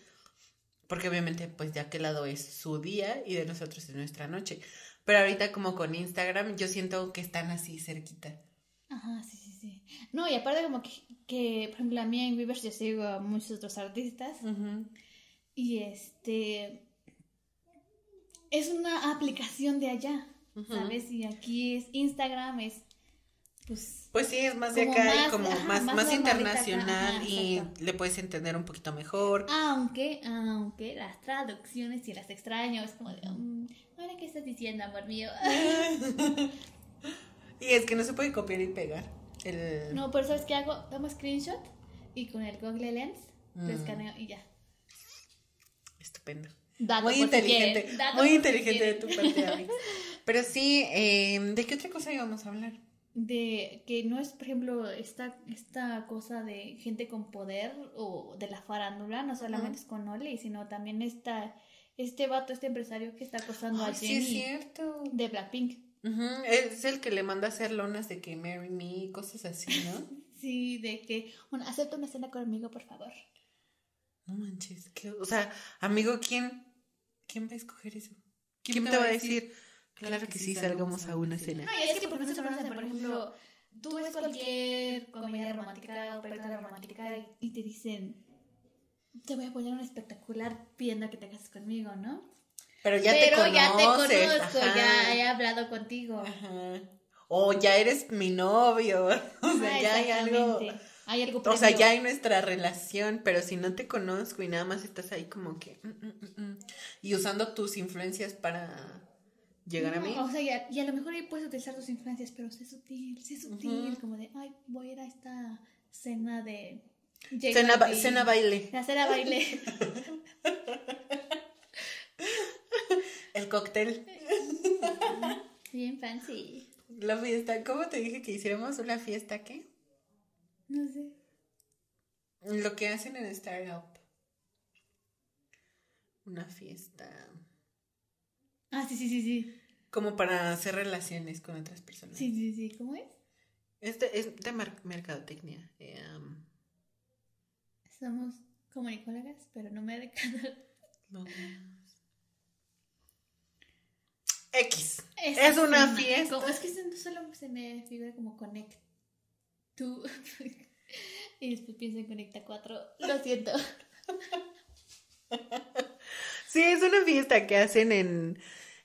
Porque 0.86 1.08
obviamente, 1.08 1.48
pues 1.48 1.74
de 1.74 1.80
aquel 1.80 2.02
lado 2.02 2.24
es 2.26 2.54
su 2.54 2.80
día 2.80 3.22
y 3.26 3.34
de 3.34 3.44
nosotros 3.44 3.88
es 3.88 3.94
nuestra 3.94 4.28
noche. 4.28 4.60
Pero 5.04 5.18
ahorita 5.18 5.50
como 5.52 5.74
con 5.74 5.94
Instagram, 5.94 6.56
yo 6.56 6.68
siento 6.68 7.12
que 7.12 7.20
están 7.20 7.50
así 7.50 7.80
cerquita. 7.80 8.40
Ajá, 8.88 9.22
sí, 9.22 9.36
sí, 9.36 9.52
sí. 9.52 9.82
No, 10.12 10.28
y 10.28 10.34
aparte 10.34 10.62
como 10.62 10.80
que, 10.82 10.90
que 11.26 11.66
por 11.68 11.74
ejemplo, 11.74 12.00
a 12.00 12.06
mí 12.06 12.20
en 12.20 12.38
Weavers 12.38 12.62
yo 12.62 12.70
sigo 12.70 13.02
a 13.02 13.18
muchos 13.18 13.50
otros 13.50 13.76
artistas. 13.78 14.38
Y 15.58 15.78
este 15.78 16.86
es 18.52 18.68
una 18.68 19.10
aplicación 19.12 19.80
de 19.80 19.90
allá. 19.90 20.26
¿sabes? 20.68 21.10
Y 21.10 21.24
aquí 21.24 21.76
es 21.76 21.86
Instagram, 21.92 22.60
es 22.60 22.82
pues 23.66 24.08
Pues 24.12 24.28
sí, 24.28 24.38
es 24.38 24.54
más 24.56 24.74
de 24.76 24.82
acá 24.90 25.04
más- 25.04 25.26
y 25.26 25.30
como 25.30 25.48
ajá, 25.48 25.64
más, 25.66 25.82
más 25.84 26.12
internacional 26.12 27.16
ajá, 27.16 27.24
y 27.24 27.60
le 27.80 27.92
puedes 27.94 28.18
entender 28.18 28.56
un 28.56 28.64
poquito 28.64 28.92
mejor. 28.92 29.46
aunque, 29.50 30.20
aunque 30.24 30.94
las 30.94 31.20
traducciones 31.20 32.06
y 32.08 32.14
las 32.14 32.30
extraño, 32.30 32.82
es 32.84 32.92
como 32.92 33.10
de, 33.10 33.20
mm, 33.28 33.68
ahora 33.98 34.16
qué 34.16 34.26
estás 34.26 34.44
diciendo, 34.44 34.84
amor 34.84 35.06
mío. 35.06 35.28
Y 37.60 37.66
es 37.66 37.84
que 37.86 37.96
no 37.96 38.04
se 38.04 38.12
puede 38.12 38.32
copiar 38.32 38.60
y 38.60 38.68
pegar. 38.68 39.04
El... 39.44 39.92
no, 39.94 40.10
pero 40.12 40.26
¿sabes 40.28 40.42
qué 40.42 40.54
hago? 40.54 40.76
Tomo 40.90 41.08
screenshot 41.10 41.58
y 42.14 42.26
con 42.28 42.42
el 42.42 42.56
Google 42.58 42.92
Lens 42.92 43.18
lo 43.56 43.64
Mm. 43.64 43.70
escaneo 43.70 44.14
y 44.16 44.28
ya. 44.28 44.40
Dato 46.78 47.04
muy 47.04 47.14
si 47.14 47.22
inteligente, 47.22 47.96
dato 47.96 48.16
muy 48.18 48.22
por 48.22 48.28
si 48.28 48.34
inteligente 48.34 48.84
de 48.84 48.94
tu 48.94 49.06
parte, 49.08 49.46
Alex. 49.46 49.72
Pero 50.24 50.42
sí, 50.42 50.84
eh, 50.92 51.40
¿de 51.40 51.66
qué 51.66 51.74
otra 51.74 51.90
cosa 51.90 52.12
íbamos 52.12 52.46
a 52.46 52.50
hablar? 52.50 52.72
de 53.26 53.82
que 53.86 54.04
no 54.04 54.20
es, 54.20 54.28
por 54.28 54.42
ejemplo, 54.44 54.88
esta, 54.88 55.36
esta 55.52 56.06
cosa 56.06 56.44
de 56.44 56.76
gente 56.76 57.08
con 57.08 57.32
poder 57.32 57.74
o 57.96 58.36
de 58.38 58.48
la 58.48 58.62
farándula, 58.62 59.24
no 59.24 59.34
solamente 59.34 59.78
es 59.78 59.84
con 59.84 60.06
Oli, 60.06 60.38
sino 60.38 60.68
también 60.68 61.02
está 61.02 61.56
este 61.96 62.28
vato, 62.28 62.52
este 62.52 62.68
empresario 62.68 63.16
que 63.16 63.24
está 63.24 63.38
acosando 63.38 63.82
a 63.82 63.88
Ay, 63.88 63.94
sí, 63.94 64.14
es 64.14 64.24
Jenny 64.24 64.40
cierto. 64.40 65.02
de 65.12 65.28
Blackpink. 65.28 65.78
Es 66.46 66.84
el 66.84 67.00
que 67.00 67.10
le 67.10 67.24
manda 67.24 67.48
a 67.48 67.50
hacer 67.50 67.72
lonas 67.72 68.08
de 68.08 68.20
que 68.20 68.36
marry 68.36 68.70
me 68.70 68.84
y 68.84 69.10
cosas 69.10 69.44
así, 69.44 69.70
¿no? 69.84 70.18
Sí, 70.38 70.78
de 70.78 71.00
que 71.00 71.32
bueno, 71.50 71.66
acepta 71.66 71.96
una 71.96 72.06
cena 72.06 72.30
conmigo, 72.30 72.70
por 72.70 72.84
favor. 72.84 73.12
No 74.28 74.34
manches. 74.34 74.90
¿qué- 74.90 75.10
O 75.10 75.24
sea, 75.24 75.50
amigo, 75.80 76.20
¿quién, 76.20 76.64
¿quién 77.26 77.48
va 77.48 77.52
a 77.52 77.56
escoger 77.56 77.96
eso? 77.96 78.10
¿Quién, 78.62 78.84
te 78.84 78.96
va 78.96 79.04
a 79.04 79.08
decir? 79.08 79.54
Claro 79.94 80.28
que 80.28 80.38
sí, 80.38 80.54
salgamos 80.54 81.06
a 81.06 81.16
una 81.16 81.38
cena. 81.38 81.64
No, 81.64 81.72
y 81.72 81.88
es 81.90 81.98
que 81.98 82.08
por 82.08 82.20
no 82.20 82.26
se 82.26 82.36
conocen, 82.36 82.74
por 82.74 82.84
ejemplo, 82.84 83.34
tú 83.80 83.96
ves 83.96 84.12
cualquier 84.12 85.10
comedia 85.10 85.52
romántica 85.54 86.18
o 86.18 86.22
película 86.22 86.60
romántica 86.60 87.04
y, 87.40 87.52
te 87.52 87.62
dicen, 87.62 88.24
te 89.26 89.34
voy 89.34 89.46
a 89.46 89.52
poner 89.52 89.72
un 89.72 89.80
espectacular 89.80 90.66
pidiendo 90.76 91.08
que 91.10 91.16
te 91.16 91.28
cases 91.30 91.48
conmigo, 91.48 91.96
¿no? 91.96 92.22
Pero 92.82 92.98
ya 92.98 93.12
te 93.12 93.32
conoces. 93.32 93.54
ya 93.54 93.76
te 93.76 93.84
conozco, 93.84 94.58
ajá. 94.58 94.76
ya 94.76 95.14
he 95.14 95.26
hablado 95.26 95.68
contigo. 95.68 96.20
Ajá. 96.20 96.80
O 97.28 97.52
ya 97.54 97.76
eres 97.76 98.10
mi 98.10 98.30
novio. 98.30 99.08
O 99.42 99.58
sea, 99.58 99.68
Ajá, 99.70 99.80
ya 99.80 99.94
hay 99.94 100.10
algo. 100.10 100.60
Exactamente. 101.08 101.12
Hay 101.12 101.22
algo 101.22 101.42
O 101.50 101.56
sea, 101.56 101.70
ya 101.70 101.90
hay 101.90 102.00
nuestra 102.00 102.40
relación, 102.40 103.20
pero 103.24 103.42
si 103.42 103.56
no 103.56 103.74
te 103.74 103.86
conozco 103.86 104.42
y 104.42 104.48
nada 104.48 104.64
más 104.64 104.84
estás 104.84 105.12
ahí 105.12 105.24
como 105.24 105.58
que... 105.58 105.78
mm, 105.82 105.88
mm, 105.88 106.42
mm, 106.42 106.58
y 107.02 107.14
usando 107.14 107.54
tus 107.54 107.76
influencias 107.76 108.32
para 108.34 109.02
llegar 109.66 109.94
a 109.96 110.00
mí. 110.00 110.14
O 110.18 110.30
sea, 110.30 110.40
y 110.40 110.48
a, 110.50 110.66
y 110.70 110.80
a 110.80 110.84
lo 110.84 110.92
mejor 110.92 111.14
ahí 111.14 111.22
puedes 111.22 111.46
utilizar 111.46 111.74
tus 111.74 111.88
influencias, 111.88 112.30
pero 112.32 112.50
sé 112.50 112.64
sutil, 112.64 113.22
sé 113.22 113.40
sutil, 113.40 113.96
como 114.00 114.16
de, 114.16 114.30
ay, 114.34 114.54
voy 114.66 114.90
a 114.90 114.92
ir 114.92 115.00
a 115.00 115.06
esta 115.06 115.60
cena 115.90 116.42
de... 116.42 116.82
Cena, 117.40 117.76
ba- 117.76 117.92
cena 117.94 118.24
baile. 118.24 118.68
La 118.72 118.82
cena 118.84 119.06
baile. 119.06 119.60
El 123.34 123.48
cóctel. 123.48 124.06
Bien 125.72 125.98
fancy. 126.00 126.68
La 127.00 127.16
fiesta. 127.18 127.62
¿Cómo 127.64 127.86
te 127.88 127.98
dije 127.98 128.22
que 128.22 128.32
hiciéramos 128.32 128.78
una 128.78 128.98
fiesta? 128.98 129.44
¿Qué? 129.44 129.67
No 130.68 130.86
sé. 130.88 131.12
Lo 132.42 132.76
que 132.76 132.88
hacen 132.88 133.16
en 133.16 133.26
Startup. 133.26 133.84
Una 136.24 136.44
fiesta. 136.44 137.08
Ah, 138.70 138.86
sí, 138.88 138.96
sí, 138.96 139.08
sí, 139.08 139.22
sí. 139.22 139.60
Como 139.90 140.16
para 140.16 140.52
hacer 140.52 140.74
relaciones 140.74 141.40
con 141.40 141.56
otras 141.58 141.80
personas. 141.80 142.16
Sí, 142.18 142.30
sí, 142.32 142.52
sí. 142.54 142.76
¿Cómo 142.76 142.94
es? 142.94 143.04
Es 143.80 143.98
de, 143.98 144.10
es 144.12 144.36
de 144.36 144.52
mercadotecnia. 144.84 145.70
eh, 145.78 146.02
um, 146.16 146.44
Somos 147.98 148.34
comunicólogas, 148.72 149.48
pero 149.54 149.70
no 149.70 149.80
me 149.82 149.98
dejan. 149.98 150.32
los- 151.10 151.28
X. 154.52 155.02
Es, 155.24 155.38
Es 155.38 155.56
una 155.58 155.84
una- 155.84 155.96
fiesta. 155.96 156.34
como- 156.34 156.46
es 156.48 156.58
que 156.60 156.68
se- 156.68 156.96
solo 156.96 157.34
se 157.34 157.48
me 157.48 157.82
figura 157.88 158.12
como 158.14 158.36
Connect. 158.36 158.74
Tú. 159.78 160.02
y 161.40 161.50
después 161.54 161.76
pienso 161.78 162.00
en 162.00 162.06
Conecta 162.08 162.44
4. 162.44 162.76
Lo 162.98 163.18
siento. 163.22 163.52
Sí, 166.48 166.62
es 166.62 166.82
una 166.82 167.04
fiesta 167.04 167.46
que 167.46 167.58
hacen 167.58 167.92
en, 167.92 168.38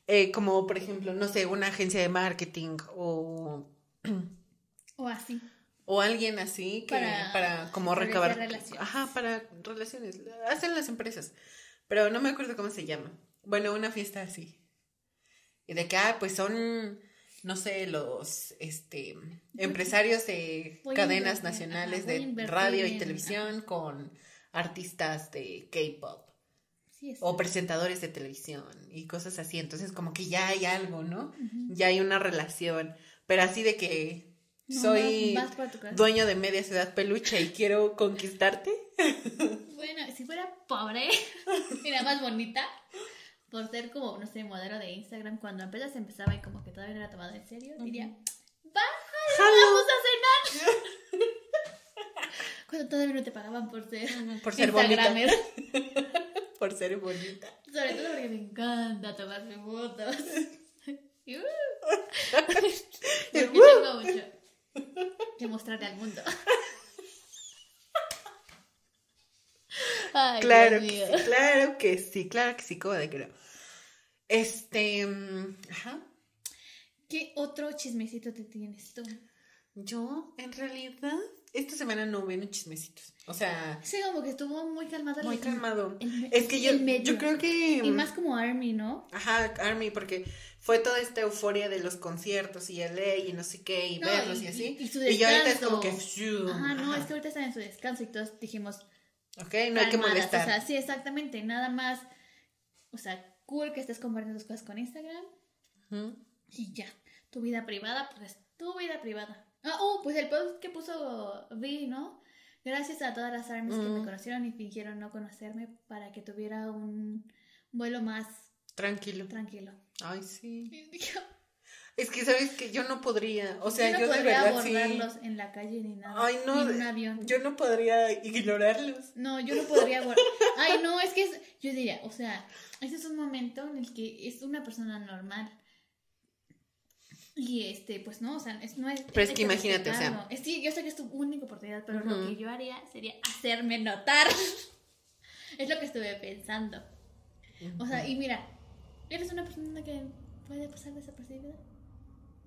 eh, 0.07 0.31
como 0.31 0.67
por 0.67 0.77
ejemplo, 0.77 1.13
no 1.13 1.27
sé, 1.27 1.45
una 1.45 1.67
agencia 1.67 2.01
de 2.01 2.09
marketing 2.09 2.77
o, 2.95 3.65
O 4.97 5.07
así. 5.07 5.41
o 5.85 6.01
alguien 6.01 6.39
así 6.39 6.81
que 6.81 6.95
para, 6.95 7.31
Para 7.31 7.71
como 7.71 7.95
recabar. 7.95 8.35
relaciones. 8.35 8.81
Ajá, 8.81 9.09
para 9.13 9.43
relaciones. 9.63 10.19
Hacen 10.49 10.75
las 10.75 10.89
empresas. 10.89 11.33
Pero 11.87 12.09
no 12.09 12.21
me 12.21 12.29
acuerdo 12.29 12.55
cómo 12.55 12.69
se 12.69 12.85
llama. 12.85 13.11
Bueno, 13.43 13.73
una 13.73 13.91
fiesta 13.91 14.21
así. 14.21 14.59
Y 15.65 15.73
de 15.73 15.87
que, 15.87 15.95
ah, 15.97 16.17
pues 16.19 16.35
son, 16.35 16.99
no 17.43 17.55
sé, 17.55 17.85
los 17.87 18.55
este 18.59 19.15
empresarios 19.57 20.25
de 20.25 20.81
Voy 20.83 20.95
cadenas 20.95 21.37
invertir, 21.39 21.43
nacionales 21.67 21.99
ajá, 22.07 22.11
de 22.13 22.47
radio 22.47 22.87
y 22.87 22.97
televisión 22.97 23.61
con 23.61 24.11
artistas 24.51 25.31
de 25.31 25.69
K-pop. 25.71 26.29
Sí, 26.89 27.15
o 27.19 27.35
presentadores 27.35 27.99
de 28.01 28.07
televisión 28.07 28.63
y 28.89 29.07
cosas 29.07 29.37
así. 29.37 29.59
Entonces, 29.59 29.91
como 29.91 30.13
que 30.13 30.25
ya 30.27 30.47
hay 30.47 30.63
algo, 30.65 31.03
¿no? 31.03 31.33
Ya 31.67 31.87
hay 31.87 31.99
una 31.99 32.17
relación. 32.17 32.95
Pero 33.27 33.41
así 33.43 33.61
de 33.61 33.75
que 33.75 34.37
No, 34.67 34.81
soy 34.81 35.33
vas- 35.35 35.57
vas 35.57 35.95
dueño 35.97 36.25
de 36.25 36.35
media 36.35 36.63
ciudad 36.63 36.93
peluche 36.93 37.41
y 37.41 37.49
quiero 37.49 37.95
conquistarte. 37.97 38.71
Bueno, 39.83 40.15
si 40.15 40.23
fuera 40.23 40.49
pobre 40.65 41.09
nada 41.83 42.03
más 42.03 42.21
bonita, 42.21 42.65
por 43.53 43.69
ser 43.69 43.91
como, 43.91 44.17
no 44.17 44.25
sé, 44.25 44.43
modelo 44.43 44.79
de 44.79 44.89
Instagram, 44.93 45.37
cuando 45.37 45.63
apenas 45.63 45.95
empezaba 45.95 46.33
y 46.33 46.41
como 46.41 46.63
que 46.63 46.71
todavía 46.71 46.95
no 46.95 47.01
era 47.01 47.11
tomado 47.11 47.35
en 47.35 47.47
serio, 47.47 47.75
diría, 47.81 48.07
¡bájale, 48.63 49.57
vamos 49.63 49.83
a 49.83 49.97
cenar! 50.09 51.21
cuando 52.67 52.89
todavía 52.89 53.13
no 53.13 53.23
te 53.23 53.31
pagaban 53.31 53.69
por 53.69 53.87
ser 53.87 54.09
Por 54.41 54.55
ser 54.55 54.71
bonita. 54.71 54.93
Instagramer. 54.93 55.29
Por 56.59 56.71
ser 56.71 56.97
bonita. 56.97 57.47
Sobre 57.71 57.93
todo 57.93 58.07
porque 58.07 58.29
me 58.29 58.35
encanta 58.35 59.15
tomarme 59.15 59.55
fotos. 59.57 60.17
Y, 61.25 61.37
uh, 61.37 61.41
porque 62.45 62.73
tengo 63.31 63.53
mucho 63.93 64.25
que 65.39 65.47
mostrarle 65.47 65.85
al 65.85 65.95
mundo. 65.95 66.21
Ay, 70.13 70.41
claro 70.41 70.81
que 70.81 70.89
sí, 70.89 71.23
claro 71.23 71.77
que 71.77 71.97
sí, 71.97 72.27
claro 72.27 72.57
que 72.57 72.63
sí, 72.63 72.77
como 72.77 72.95
de 72.95 73.09
que 73.09 73.19
no. 73.19 73.42
Este, 74.33 75.05
mm, 75.05 75.57
ajá. 75.69 75.99
¿Qué 77.07 77.33
otro 77.35 77.71
chismecito 77.73 78.33
te 78.33 78.43
tienes 78.43 78.93
tú? 78.95 79.03
Yo, 79.75 80.33
en 80.39 80.51
realidad, 80.53 81.13
esta 81.53 81.75
semana 81.75 82.05
no 82.07 82.25
ven 82.25 82.49
chismecitos. 82.49 83.13
O 83.27 83.33
sea, 83.33 83.79
Sí, 83.83 83.97
como 84.05 84.23
que 84.23 84.31
estuvo 84.31 84.67
muy 84.71 84.87
calmado. 84.87 85.21
muy 85.23 85.37
calmado. 85.37 85.97
el- 85.99 86.29
Es 86.31 86.47
que 86.47 86.61
yo, 86.61 86.71
yo 86.73 87.17
creo 87.19 87.37
que... 87.37 87.77
Y 87.83 87.91
más 87.91 88.11
como 88.11 88.35
Army, 88.35 88.73
¿no? 88.73 89.07
Ajá, 89.11 89.45
Army, 89.59 89.91
porque 89.91 90.25
fue 90.59 90.79
toda 90.79 90.99
esta 90.99 91.21
euforia 91.21 91.69
de 91.69 91.79
los 91.79 91.95
conciertos 91.95 92.69
y 92.71 92.81
LA 92.81 93.17
y 93.17 93.33
no 93.33 93.43
sé 93.43 93.61
qué, 93.63 93.87
y 93.87 93.99
No, 93.99 94.07
verlos 94.07 94.41
y, 94.41 94.45
y- 94.45 94.47
así. 94.47 94.77
y- 94.79 94.83
y 94.83 94.87
su 94.87 94.99
ya 95.03 95.29
ahorita 95.29 95.49
es 95.51 95.59
como 95.59 95.79
que... 95.79 95.91
descanso. 95.91 96.49
Ajá, 96.51 96.73
no, 96.73 96.91
Ajá. 96.93 97.01
es 97.01 97.05
que 97.05 97.13
ahorita 97.13 97.27
están 97.27 97.43
en 97.43 97.53
su 97.53 97.59
descanso 97.59 98.01
y 98.03 98.07
todos 98.07 98.39
dijimos, 98.39 98.77
Ok, 99.39 99.53
no 99.71 99.79
hay 99.81 99.89
que 99.89 99.97
molestar. 99.97 100.41
O 100.41 100.45
sea, 100.45 100.61
sí, 100.61 100.75
exactamente. 100.75 101.41
Nada 101.43 101.69
más, 101.69 101.99
o 102.91 102.97
sea, 102.99 103.32
cool 103.45 103.73
que 103.73 103.81
estés 103.81 103.99
compartiendo 103.99 104.39
tus 104.39 104.47
cosas 104.47 104.65
con 104.65 104.77
Instagram 104.77 105.23
y 106.47 106.73
ya. 106.73 106.87
Tu 107.29 107.41
vida 107.41 107.65
privada, 107.65 108.09
pues 108.17 108.37
tu 108.57 108.77
vida 108.77 109.01
privada. 109.01 109.45
Ah, 109.63 109.77
oh, 109.79 110.01
pues 110.03 110.15
el 110.17 110.29
post 110.29 110.59
que 110.59 110.69
puso 110.69 111.47
Vi, 111.55 111.87
¿no? 111.87 112.21
Gracias 112.65 113.01
a 113.01 113.13
todas 113.13 113.31
las 113.31 113.49
armies 113.49 113.75
que 113.77 113.85
me 113.85 114.05
conocieron 114.05 114.45
y 114.45 114.51
fingieron 114.51 114.99
no 114.99 115.11
conocerme 115.11 115.67
para 115.87 116.11
que 116.11 116.21
tuviera 116.21 116.71
un 116.71 117.29
vuelo 117.71 118.01
más 118.01 118.25
Tranquilo. 118.75 119.27
tranquilo. 119.27 119.71
Ay, 120.01 120.23
sí. 120.23 120.89
Y 120.91 120.99
Es 121.95 122.09
que, 122.09 122.25
¿sabes 122.25 122.51
que 122.51 122.71
Yo 122.71 122.83
no 122.85 123.01
podría, 123.01 123.59
o 123.61 123.69
sea, 123.69 123.91
yo 123.91 123.99
yo, 123.99 124.07
no 124.07 124.13
de 124.13 124.19
podría 124.19 124.43
verdad 124.43 124.63
sí... 124.63 124.75
abordarlos 124.75 125.17
en 125.21 125.37
la 125.37 125.51
calle 125.51 125.79
ni 125.79 125.95
nada. 125.95 126.15
Ay, 126.25 126.37
no, 126.45 126.55
Ni 126.55 126.61
en 126.61 126.75
un 126.75 126.81
avión. 126.81 127.27
yo 127.27 127.39
no 127.39 127.55
podría 127.55 128.11
ignorarlos. 128.25 129.15
No, 129.15 129.39
yo 129.39 129.53
no 129.55 129.63
podría 129.63 130.01
Ay, 130.57 130.79
no, 130.81 130.99
es 130.99 131.13
que 131.13 131.23
es, 131.23 131.31
yo 131.61 131.71
diría, 131.71 131.99
o 132.03 132.11
sea, 132.11 132.45
ese 132.81 132.95
es 132.95 133.05
un 133.05 133.15
momento 133.15 133.67
en 133.69 133.77
el 133.77 133.93
que 133.93 134.27
es 134.27 134.41
una 134.41 134.63
persona 134.63 134.97
normal. 134.97 135.51
Y 137.35 137.67
este, 137.67 137.99
pues 137.99 138.21
no, 138.21 138.37
o 138.37 138.39
sea, 138.39 138.59
es, 138.63 138.77
no 138.77 138.89
es. 138.89 139.01
Pero 139.01 139.21
es 139.21 139.31
que 139.31 139.41
imagínate, 139.43 139.89
o 139.89 139.93
sea-. 139.93 140.27
Es, 140.29 140.41
sí, 140.41 140.61
yo 140.63 140.71
sé 140.71 140.83
que 140.83 140.89
es 140.89 140.95
tu 140.95 141.05
única 141.11 141.45
oportunidad, 141.45 141.83
pero 141.85 141.99
lo 141.99 142.27
que 142.27 142.35
yo 142.35 142.49
haría 142.49 142.75
sería 142.91 143.13
hacerme 143.27 143.79
notar. 143.79 144.27
es 145.57 145.69
lo 145.69 145.79
que 145.79 145.85
estuve 145.85 146.15
pensando. 146.15 146.81
O 147.77 147.85
sea, 147.85 148.07
y 148.07 148.15
mira, 148.15 148.45
¿eres 149.09 149.31
una 149.31 149.43
persona 149.43 149.83
que 149.83 150.01
puede 150.47 150.67
pasar 150.67 150.93
desapercibida? 150.93 151.53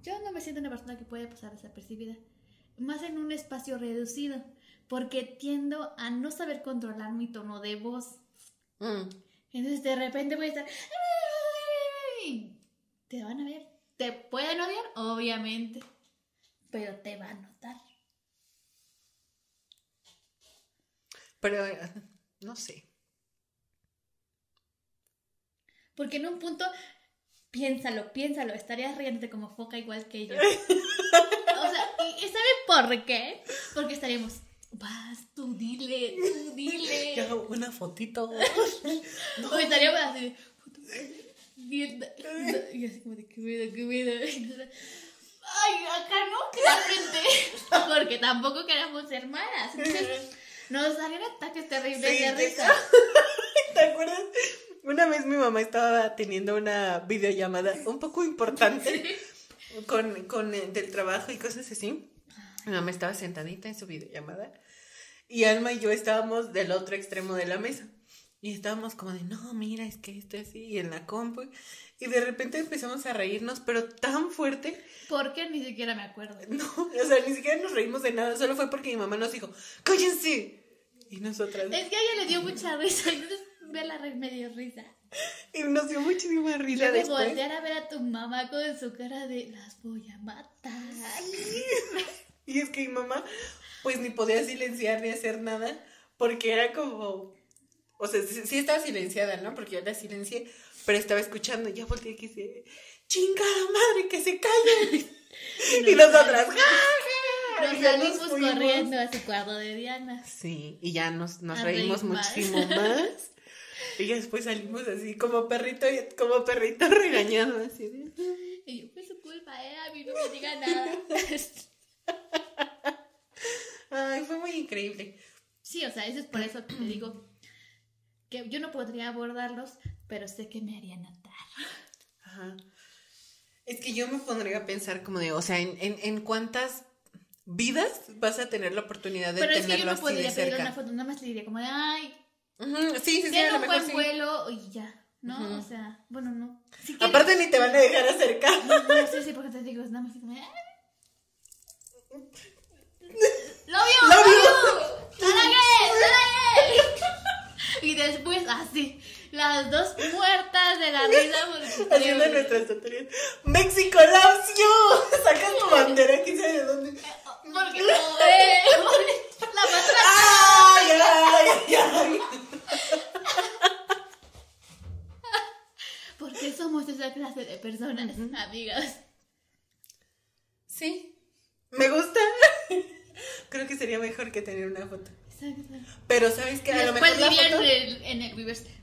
Yo 0.07 0.21
no 0.21 0.31
me 0.31 0.41
siento 0.41 0.61
una 0.61 0.71
persona 0.71 0.97
que 0.97 1.05
puede 1.05 1.27
pasar 1.27 1.51
desapercibida. 1.51 2.15
Más 2.79 3.03
en 3.03 3.19
un 3.19 3.33
espacio 3.33 3.77
reducido. 3.77 4.41
Porque 4.87 5.25
tiendo 5.25 5.99
a 5.99 6.11
no 6.11 6.31
saber 6.31 6.63
controlar 6.63 7.13
mi 7.13 7.33
tono 7.33 7.59
de 7.59 7.75
voz. 7.75 8.21
Mm. 8.79 9.09
Entonces 9.53 9.83
de 9.83 9.97
repente 9.97 10.37
voy 10.37 10.47
a 10.47 10.49
estar. 10.51 10.67
Te 13.09 13.25
van 13.25 13.41
a 13.41 13.45
ver. 13.45 13.67
Te 13.97 14.13
pueden 14.13 14.61
odiar, 14.61 14.85
obviamente. 14.95 15.81
Pero 16.71 17.01
te 17.01 17.17
va 17.17 17.31
a 17.31 17.35
notar. 17.35 17.77
Pero, 21.41 21.67
eh, 21.67 21.81
no 22.43 22.55
sé. 22.55 22.89
Porque 25.97 26.19
en 26.19 26.27
un 26.27 26.39
punto, 26.39 26.65
piénsalo, 27.51 28.13
piénsalo, 28.13 28.55
estarías 28.55 28.97
riéndote 28.97 29.31
como 29.31 29.55
foca 29.55 29.79
igual 29.79 30.07
que 30.07 30.27
yo. 30.27 30.35
O 31.59 31.71
sea, 31.71 31.91
¿y 32.01 32.25
y 32.25 32.29
sabe 32.29 32.45
por 32.67 33.05
qué? 33.07 33.43
Porque 33.75 33.95
estaríamos, 33.95 34.35
vas, 34.73 35.19
tú 35.35 35.55
dile, 35.55 36.17
tú 36.17 36.55
dile. 36.55 37.27
Una 37.49 37.73
fotito. 37.73 38.31
O 39.51 39.59
estaríamos 39.59 40.01
así, 40.01 40.37
viendo. 41.57 42.07
Y 42.73 42.87
así 42.87 43.01
como 43.01 43.17
de, 43.17 43.27
qué 43.27 43.41
miedo, 43.41 43.73
qué 43.75 43.85
miedo. 43.85 44.13
Ay, 45.43 45.75
acá 45.85 46.17
no, 46.31 46.51
claramente. 46.53 47.99
Porque 48.01 48.19
tampoco 48.19 48.67
queremos 48.67 49.09
ser 49.09 49.27
malas. 49.29 49.75
Entonces, 49.75 50.37
nos 50.69 50.97
salen 50.97 51.23
ataques 51.23 51.69
terribles 51.69 52.11
Sí, 52.11 52.25
de 52.25 52.35
risa. 52.35 52.75
¿Te 53.75 53.81
acuerdas? 53.81 54.21
Una 54.87 55.07
vez 55.07 55.27
mi 55.27 55.37
mamá 55.37 55.61
estaba 55.61 56.15
teniendo 56.15 56.55
una 56.55 57.01
videollamada 57.01 57.75
un 57.87 57.99
poco 57.99 58.23
importante 58.23 59.19
con, 59.87 60.27
con 60.27 60.55
el 60.55 60.73
del 60.73 60.93
trabajo 60.93 61.33
y 61.33 61.39
cosas 61.39 61.69
así. 61.73 62.09
Mi 62.67 62.73
mamá 62.73 62.93
estaba 62.93 63.13
sentadita 63.13 63.69
en 63.69 63.77
su 63.77 63.89
videollamada 63.89 64.53
y 65.27 65.43
Alma 65.43 65.73
y 65.73 65.81
yo 65.81 65.91
estábamos 65.91 66.53
del 66.53 66.71
otro 66.71 66.95
extremo 66.95 67.35
de 67.35 67.47
la 67.47 67.59
mesa. 67.59 67.89
Y 68.41 68.53
estábamos 68.53 68.95
como 68.95 69.13
de, 69.13 69.25
no, 69.25 69.55
mira, 69.55 69.85
es 69.85 69.97
que 69.97 70.17
esto 70.17 70.37
así, 70.39 70.67
y 70.67 70.79
en 70.79 70.91
la 70.91 71.05
compu. 71.05 71.51
Y 71.99 72.07
de 72.07 72.21
repente 72.21 72.59
empezamos 72.59 73.05
a 73.07 73.13
reírnos, 73.13 73.59
pero 73.59 73.89
tan 73.89 74.31
fuerte, 74.31 74.81
Porque 75.09 75.51
ni 75.51 75.65
siquiera 75.65 75.97
me 75.97 76.03
acuerdo. 76.03 76.39
no, 76.49 76.65
o 76.65 77.07
sea, 77.09 77.27
ni 77.27 77.35
siquiera 77.35 77.61
nos 77.61 77.73
reímos 77.73 78.03
de 78.03 78.13
nada, 78.13 78.37
solo 78.37 78.55
fue 78.55 78.71
porque 78.71 78.91
mi 78.91 78.99
mamá 78.99 79.17
nos 79.17 79.33
dijo, 79.33 79.53
cállense. 79.83 80.63
Y 81.11 81.17
nosotras, 81.17 81.65
Es 81.73 81.89
que 81.89 81.97
a 81.97 82.01
ella 82.01 82.23
le 82.23 82.27
dio 82.27 82.43
mucha 82.43 82.77
risa. 82.77 83.11
Entonces, 83.11 83.41
verla 83.73 83.99
reír 83.99 84.17
me 84.17 84.31
dio 84.31 84.49
risa. 84.55 84.85
y 85.53 85.63
nos 85.63 85.89
dio 85.89 86.01
muchísima 86.01 86.57
risa 86.59 86.91
después. 86.91 87.27
voltear 87.29 87.53
a 87.53 87.61
ver 87.61 87.73
a 87.73 87.89
tu 87.89 88.01
mamá 88.01 88.49
con 88.51 88.79
su 88.79 88.93
cara 88.93 89.27
de 89.27 89.49
las 89.51 89.83
voy 89.83 90.09
a 90.11 90.19
matar. 90.19 90.73
Y 92.47 92.61
es 92.61 92.71
que 92.71 92.83
mi 92.83 92.89
mamá, 92.89 93.25
pues 93.83 93.99
ni 93.99 94.11
podía 94.11 94.45
silenciar 94.45 95.01
ni 95.01 95.11
hacer 95.11 95.41
nada, 95.41 95.77
porque 96.17 96.53
era 96.53 96.73
como, 96.73 97.35
o 97.99 98.07
sea, 98.07 98.23
sí, 98.23 98.43
sí 98.45 98.59
estaba 98.59 98.79
silenciada, 98.79 99.37
¿no? 99.39 99.55
Porque 99.55 99.73
yo 99.73 99.81
la 99.81 99.95
silencié, 99.95 100.51
pero 100.85 100.97
estaba 100.99 101.19
escuchando, 101.21 101.69
y 101.69 101.73
ya 101.73 101.87
volteé 101.87 102.13
y 102.13 102.17
quise, 102.17 102.65
chingada 103.09 103.65
madre, 103.73 104.09
que 104.09 104.21
se 104.23 104.39
callen. 104.41 105.11
y 105.89 105.95
nosotras. 105.95 106.49
Nos 106.49 107.73
Y 107.73 107.81
ya 107.81 107.93
salimos 107.93 108.29
fuimos. 108.29 108.51
corriendo 108.53 109.01
a 109.01 109.11
su 109.13 109.23
cuarto 109.25 109.55
de 109.55 109.75
Diana. 109.75 110.25
Sí, 110.25 110.79
y 110.83 110.93
ya 110.93 111.11
nos, 111.11 111.43
nos 111.43 111.61
reímos 111.63 112.03
reír 112.03 112.13
muchísimo 112.13 112.65
más. 112.67 113.31
Y 113.99 114.07
ya 114.07 114.17
después 114.17 114.45
salimos 114.45 114.87
así 114.89 115.17
como 115.17 115.49
perrito, 115.49 115.87
como 116.17 116.45
perrito 116.45 116.89
regañado, 116.91 117.65
así 117.65 117.89
de... 117.89 118.13
Y 118.67 118.83
yo, 118.83 118.89
fue 118.93 119.05
su 119.07 119.21
culpa, 119.21 119.53
eh, 119.65 119.77
a 119.77 119.93
mí 119.93 120.05
no 120.05 120.13
me 120.13 120.29
diga 120.33 120.55
nada. 120.57 120.93
increíble. 124.57 125.19
Sí, 125.63 125.85
o 125.85 125.91
sea, 125.91 126.07
eso 126.07 126.21
es 126.21 126.27
por 126.27 126.41
eso 126.41 126.67
que 126.67 126.75
te 126.75 126.85
digo 126.85 127.29
que 128.29 128.49
yo 128.49 128.61
no 128.61 128.73
podría 128.73 129.09
abordarlos, 129.09 129.71
pero 130.09 130.29
sé 130.29 130.49
que 130.49 130.61
me 130.61 130.77
haría 130.77 130.97
notar. 130.97 131.33
Ajá. 132.25 132.57
Es 133.65 133.81
que 133.81 133.95
yo 133.95 134.09
me 134.09 134.19
pondría 134.19 134.59
a 134.59 134.67
pensar 134.67 135.03
como 135.03 135.19
de, 135.19 135.33
o 135.33 135.43
sea, 135.43 135.59
en, 135.59 135.77
en, 135.81 135.97
en 136.03 136.21
cuántas 136.21 136.85
vidas 137.45 138.03
vas 138.17 138.39
a 138.39 138.49
tener 138.49 138.73
la 138.73 138.83
oportunidad 138.83 139.35
de 139.35 139.41
Pero 139.41 139.53
es 139.53 139.59
que 139.59 139.63
yo 139.63 139.69
tenerlo 139.69 139.87
no 139.87 139.93
así 139.93 140.01
de 140.01 140.11
podría 140.13 140.35
pedir 140.35 140.49
cerca. 140.51 140.63
una 140.63 140.73
foto, 140.73 140.93
nada 140.93 141.09
más 141.09 141.21
le 141.21 141.29
diría 141.29 141.45
como 141.45 141.59
de, 141.59 141.65
ay, 141.67 142.15
Sí, 142.59 143.23
sí, 143.23 143.29
sí, 143.31 143.43
lo 143.51 143.55
un 143.57 143.61
mejor 143.61 143.67
buen 143.77 143.87
sí. 143.87 143.93
vuelo 143.93 144.51
y 144.51 144.71
ya, 144.71 144.95
¿no? 145.21 145.37
Ujú. 145.39 145.59
O 145.59 145.63
sea, 145.63 146.01
bueno, 146.09 146.31
no. 146.31 146.63
Si 146.83 146.97
quieres- 146.97 147.09
Aparte 147.09 147.37
ni 147.37 147.51
te 147.51 147.59
van 147.59 147.75
a 147.75 147.79
dejar 147.79 148.09
acercar. 148.09 148.65
No, 148.65 148.83
no, 148.83 149.07
sí, 149.07 149.23
sí, 149.25 149.33
porque 149.33 149.51
te 149.51 149.63
digo, 149.63 149.83
es 149.85 149.91
nada 149.91 150.05
más 150.07 150.15
de. 150.15 150.21
¡Love 153.67 153.89
you! 154.01 154.09
Love 154.09 154.27
you. 154.27 155.27
¡Sarage! 155.27 155.93
¡Sarage! 156.01 157.07
Y 157.83 157.95
después, 157.95 158.43
así, 158.49 159.01
las 159.33 159.71
dos 159.71 159.95
muertas 160.15 160.79
de 160.79 160.93
la 160.93 161.07
risa. 161.09 161.37
Haciendo 161.91 162.25
digo, 162.25 162.35
nuestras 162.37 162.67
tonterías. 162.69 163.07
¡México 163.45 163.99
loves 163.99 164.55
you! 164.57 165.19
Sacas 165.23 165.59
tu 165.59 165.69
bandera, 165.71 166.23
quién 166.23 166.39
sabe 166.39 166.53
de 166.53 166.65
dónde. 166.65 166.93
Porque 166.93 167.81
no, 167.81 167.87
eh, 168.27 168.63
la 169.41 169.63
matraca. 169.63 170.03
¡Ay, 170.77 170.91
ay, 170.91 171.49
ay, 171.69 171.75
ay! 171.77 172.21
Porque 176.19 176.53
somos 176.53 176.89
esa 176.89 177.13
clase 177.13 177.45
de 177.45 177.59
personas, 177.59 178.17
amigas. 178.37 179.01
Sí, 180.67 181.17
me 181.71 181.89
gusta. 181.89 182.21
Creo 183.49 183.67
que 183.67 183.77
sería 183.77 183.99
mejor 183.99 184.31
que 184.33 184.43
tener 184.43 184.67
una 184.67 184.87
foto. 184.87 185.11
Exacto. 185.31 185.63
Pero 186.07 186.31
sabes 186.31 186.61
que 186.61 186.73
a 186.73 186.87
lo 186.87 186.93
después 186.93 187.17
mejor 187.17 187.21
la 187.21 187.29
dirían 187.29 187.53
foto... 187.53 187.63
en 187.63 187.71
el, 187.71 188.05
en 188.05 188.23
el 188.23 188.35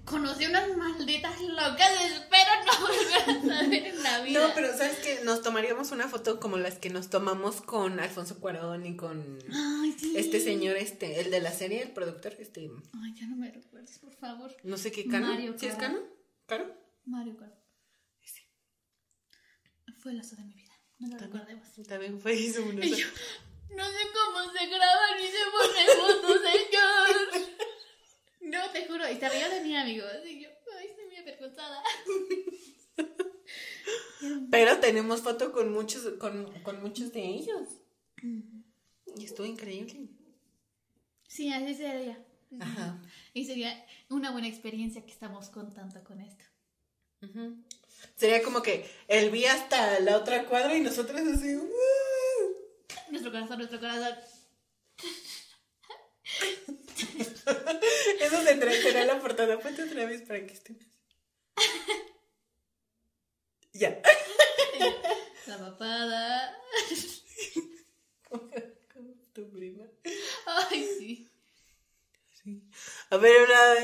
conocí 0.06 0.46
unas 0.46 0.78
malditas 0.78 1.42
locas, 1.42 1.92
espero 2.06 2.52
no 2.66 2.80
volver 2.80 3.24
a 3.24 3.42
saber 3.56 3.86
en 3.86 4.04
la 4.04 4.13
vida. 4.24 4.48
No, 4.48 4.54
pero 4.56 4.76
sabes 4.76 4.98
que 5.00 5.24
nos 5.24 5.42
tomaríamos 5.42 5.92
una 5.92 6.08
foto 6.08 6.40
como 6.40 6.58
las 6.58 6.80
que 6.80 6.90
nos 6.90 7.10
tomamos 7.10 7.62
con 7.62 8.00
Alfonso 8.00 8.40
Cuarón 8.40 8.86
y 8.86 8.96
con 8.96 9.40
Ay, 9.54 9.96
sí. 10.00 10.14
este 10.18 10.40
señor, 10.40 10.76
este, 10.78 11.20
el 11.20 11.30
de 11.32 11.42
la 11.42 11.52
serie, 11.52 11.82
el 11.84 11.92
productor, 11.92 12.34
este, 12.40 12.70
Ay, 13.04 13.14
ya 13.16 13.28
no 13.28 13.36
me 13.36 13.52
recuerdes, 13.52 14.00
por 14.00 14.14
favor. 14.16 14.56
no 14.64 14.78
sé 14.78 14.92
qué 14.92 15.08
cano. 15.08 15.28
Mario 15.28 15.56
¿Sí 15.58 15.68
es 15.68 15.76
Caro. 15.76 15.94
cano? 15.96 16.08
¿Caro? 16.48 16.76
Mario 17.06 17.38
Caro. 17.38 17.54
Fue 20.00 20.12
el 20.12 20.18
lazo 20.18 20.36
de 20.36 20.44
mi 20.44 20.54
vida. 20.54 20.74
No 21.00 21.08
lo 21.08 21.18
recordemos. 21.18 21.66
También 21.88 22.20
fue 22.20 22.34
eso. 22.34 22.60
Y 22.62 22.90
yo, 22.90 23.08
no 23.70 23.86
sé 23.86 24.00
cómo 24.14 24.52
se 24.52 24.66
graba 24.68 25.16
ni 25.18 25.28
se 25.28 25.38
pone 25.50 25.86
fotos, 25.96 26.42
señor. 26.42 27.54
No, 28.42 28.70
te 28.72 28.86
juro. 28.86 29.10
Y 29.10 29.16
se 29.18 29.30
rió 29.30 29.50
de 29.50 29.62
mí, 29.62 29.76
amigos. 29.78 30.12
Y 30.26 30.42
yo, 30.44 30.50
ay, 30.78 30.88
estoy 30.88 31.06
muy 31.06 31.16
avergonzada. 31.16 31.82
Pero 34.52 34.80
tenemos 34.80 35.22
foto 35.22 35.52
con 35.52 35.72
muchos, 35.72 36.04
con, 36.20 36.52
con 36.62 36.82
muchos 36.82 37.12
de 37.14 37.26
ellos. 37.26 37.68
Y 39.16 39.26
estuvo 39.26 39.46
increíble. 39.46 40.10
Sí, 41.28 41.52
así 41.52 41.76
sería. 41.76 42.24
Ajá. 42.60 43.02
Y 43.34 43.46
sería 43.46 43.86
una 44.10 44.32
buena 44.32 44.48
experiencia 44.48 45.04
que 45.04 45.12
estamos 45.12 45.50
contando 45.50 46.04
con 46.04 46.22
esto. 46.22 46.44
Sería 48.16 48.44
como 48.44 48.62
que 48.62 48.90
él 49.08 49.32
vi 49.32 49.46
hasta 49.46 50.00
la 50.02 50.18
otra 50.18 50.46
cuadra 50.46 50.76
y 50.76 50.82
nosotros 50.82 51.22
así. 51.22 51.58
Nuestro 53.10 53.32
corazón, 53.32 53.58
nuestro 53.58 53.80
corazón. 53.80 54.16
Eso 58.20 58.42
se 58.42 58.82
será 58.82 59.06
la 59.06 59.20
portada. 59.20 59.60
Ponte 59.60 59.84
otra 59.84 60.06
vez 60.06 60.22
para 60.24 60.46
que 60.46 60.54
estén 60.54 60.78
así. 60.78 60.90
Ya. 63.74 64.02
La 65.48 65.58
papada. 65.58 66.58
Como 68.30 69.14
tu 69.34 69.50
prima. 69.50 69.84
Ay, 70.46 70.88
sí. 70.98 71.30
Sí. 72.44 72.64
A 73.10 73.18
ver, 73.18 73.36
ahora, 73.36 73.82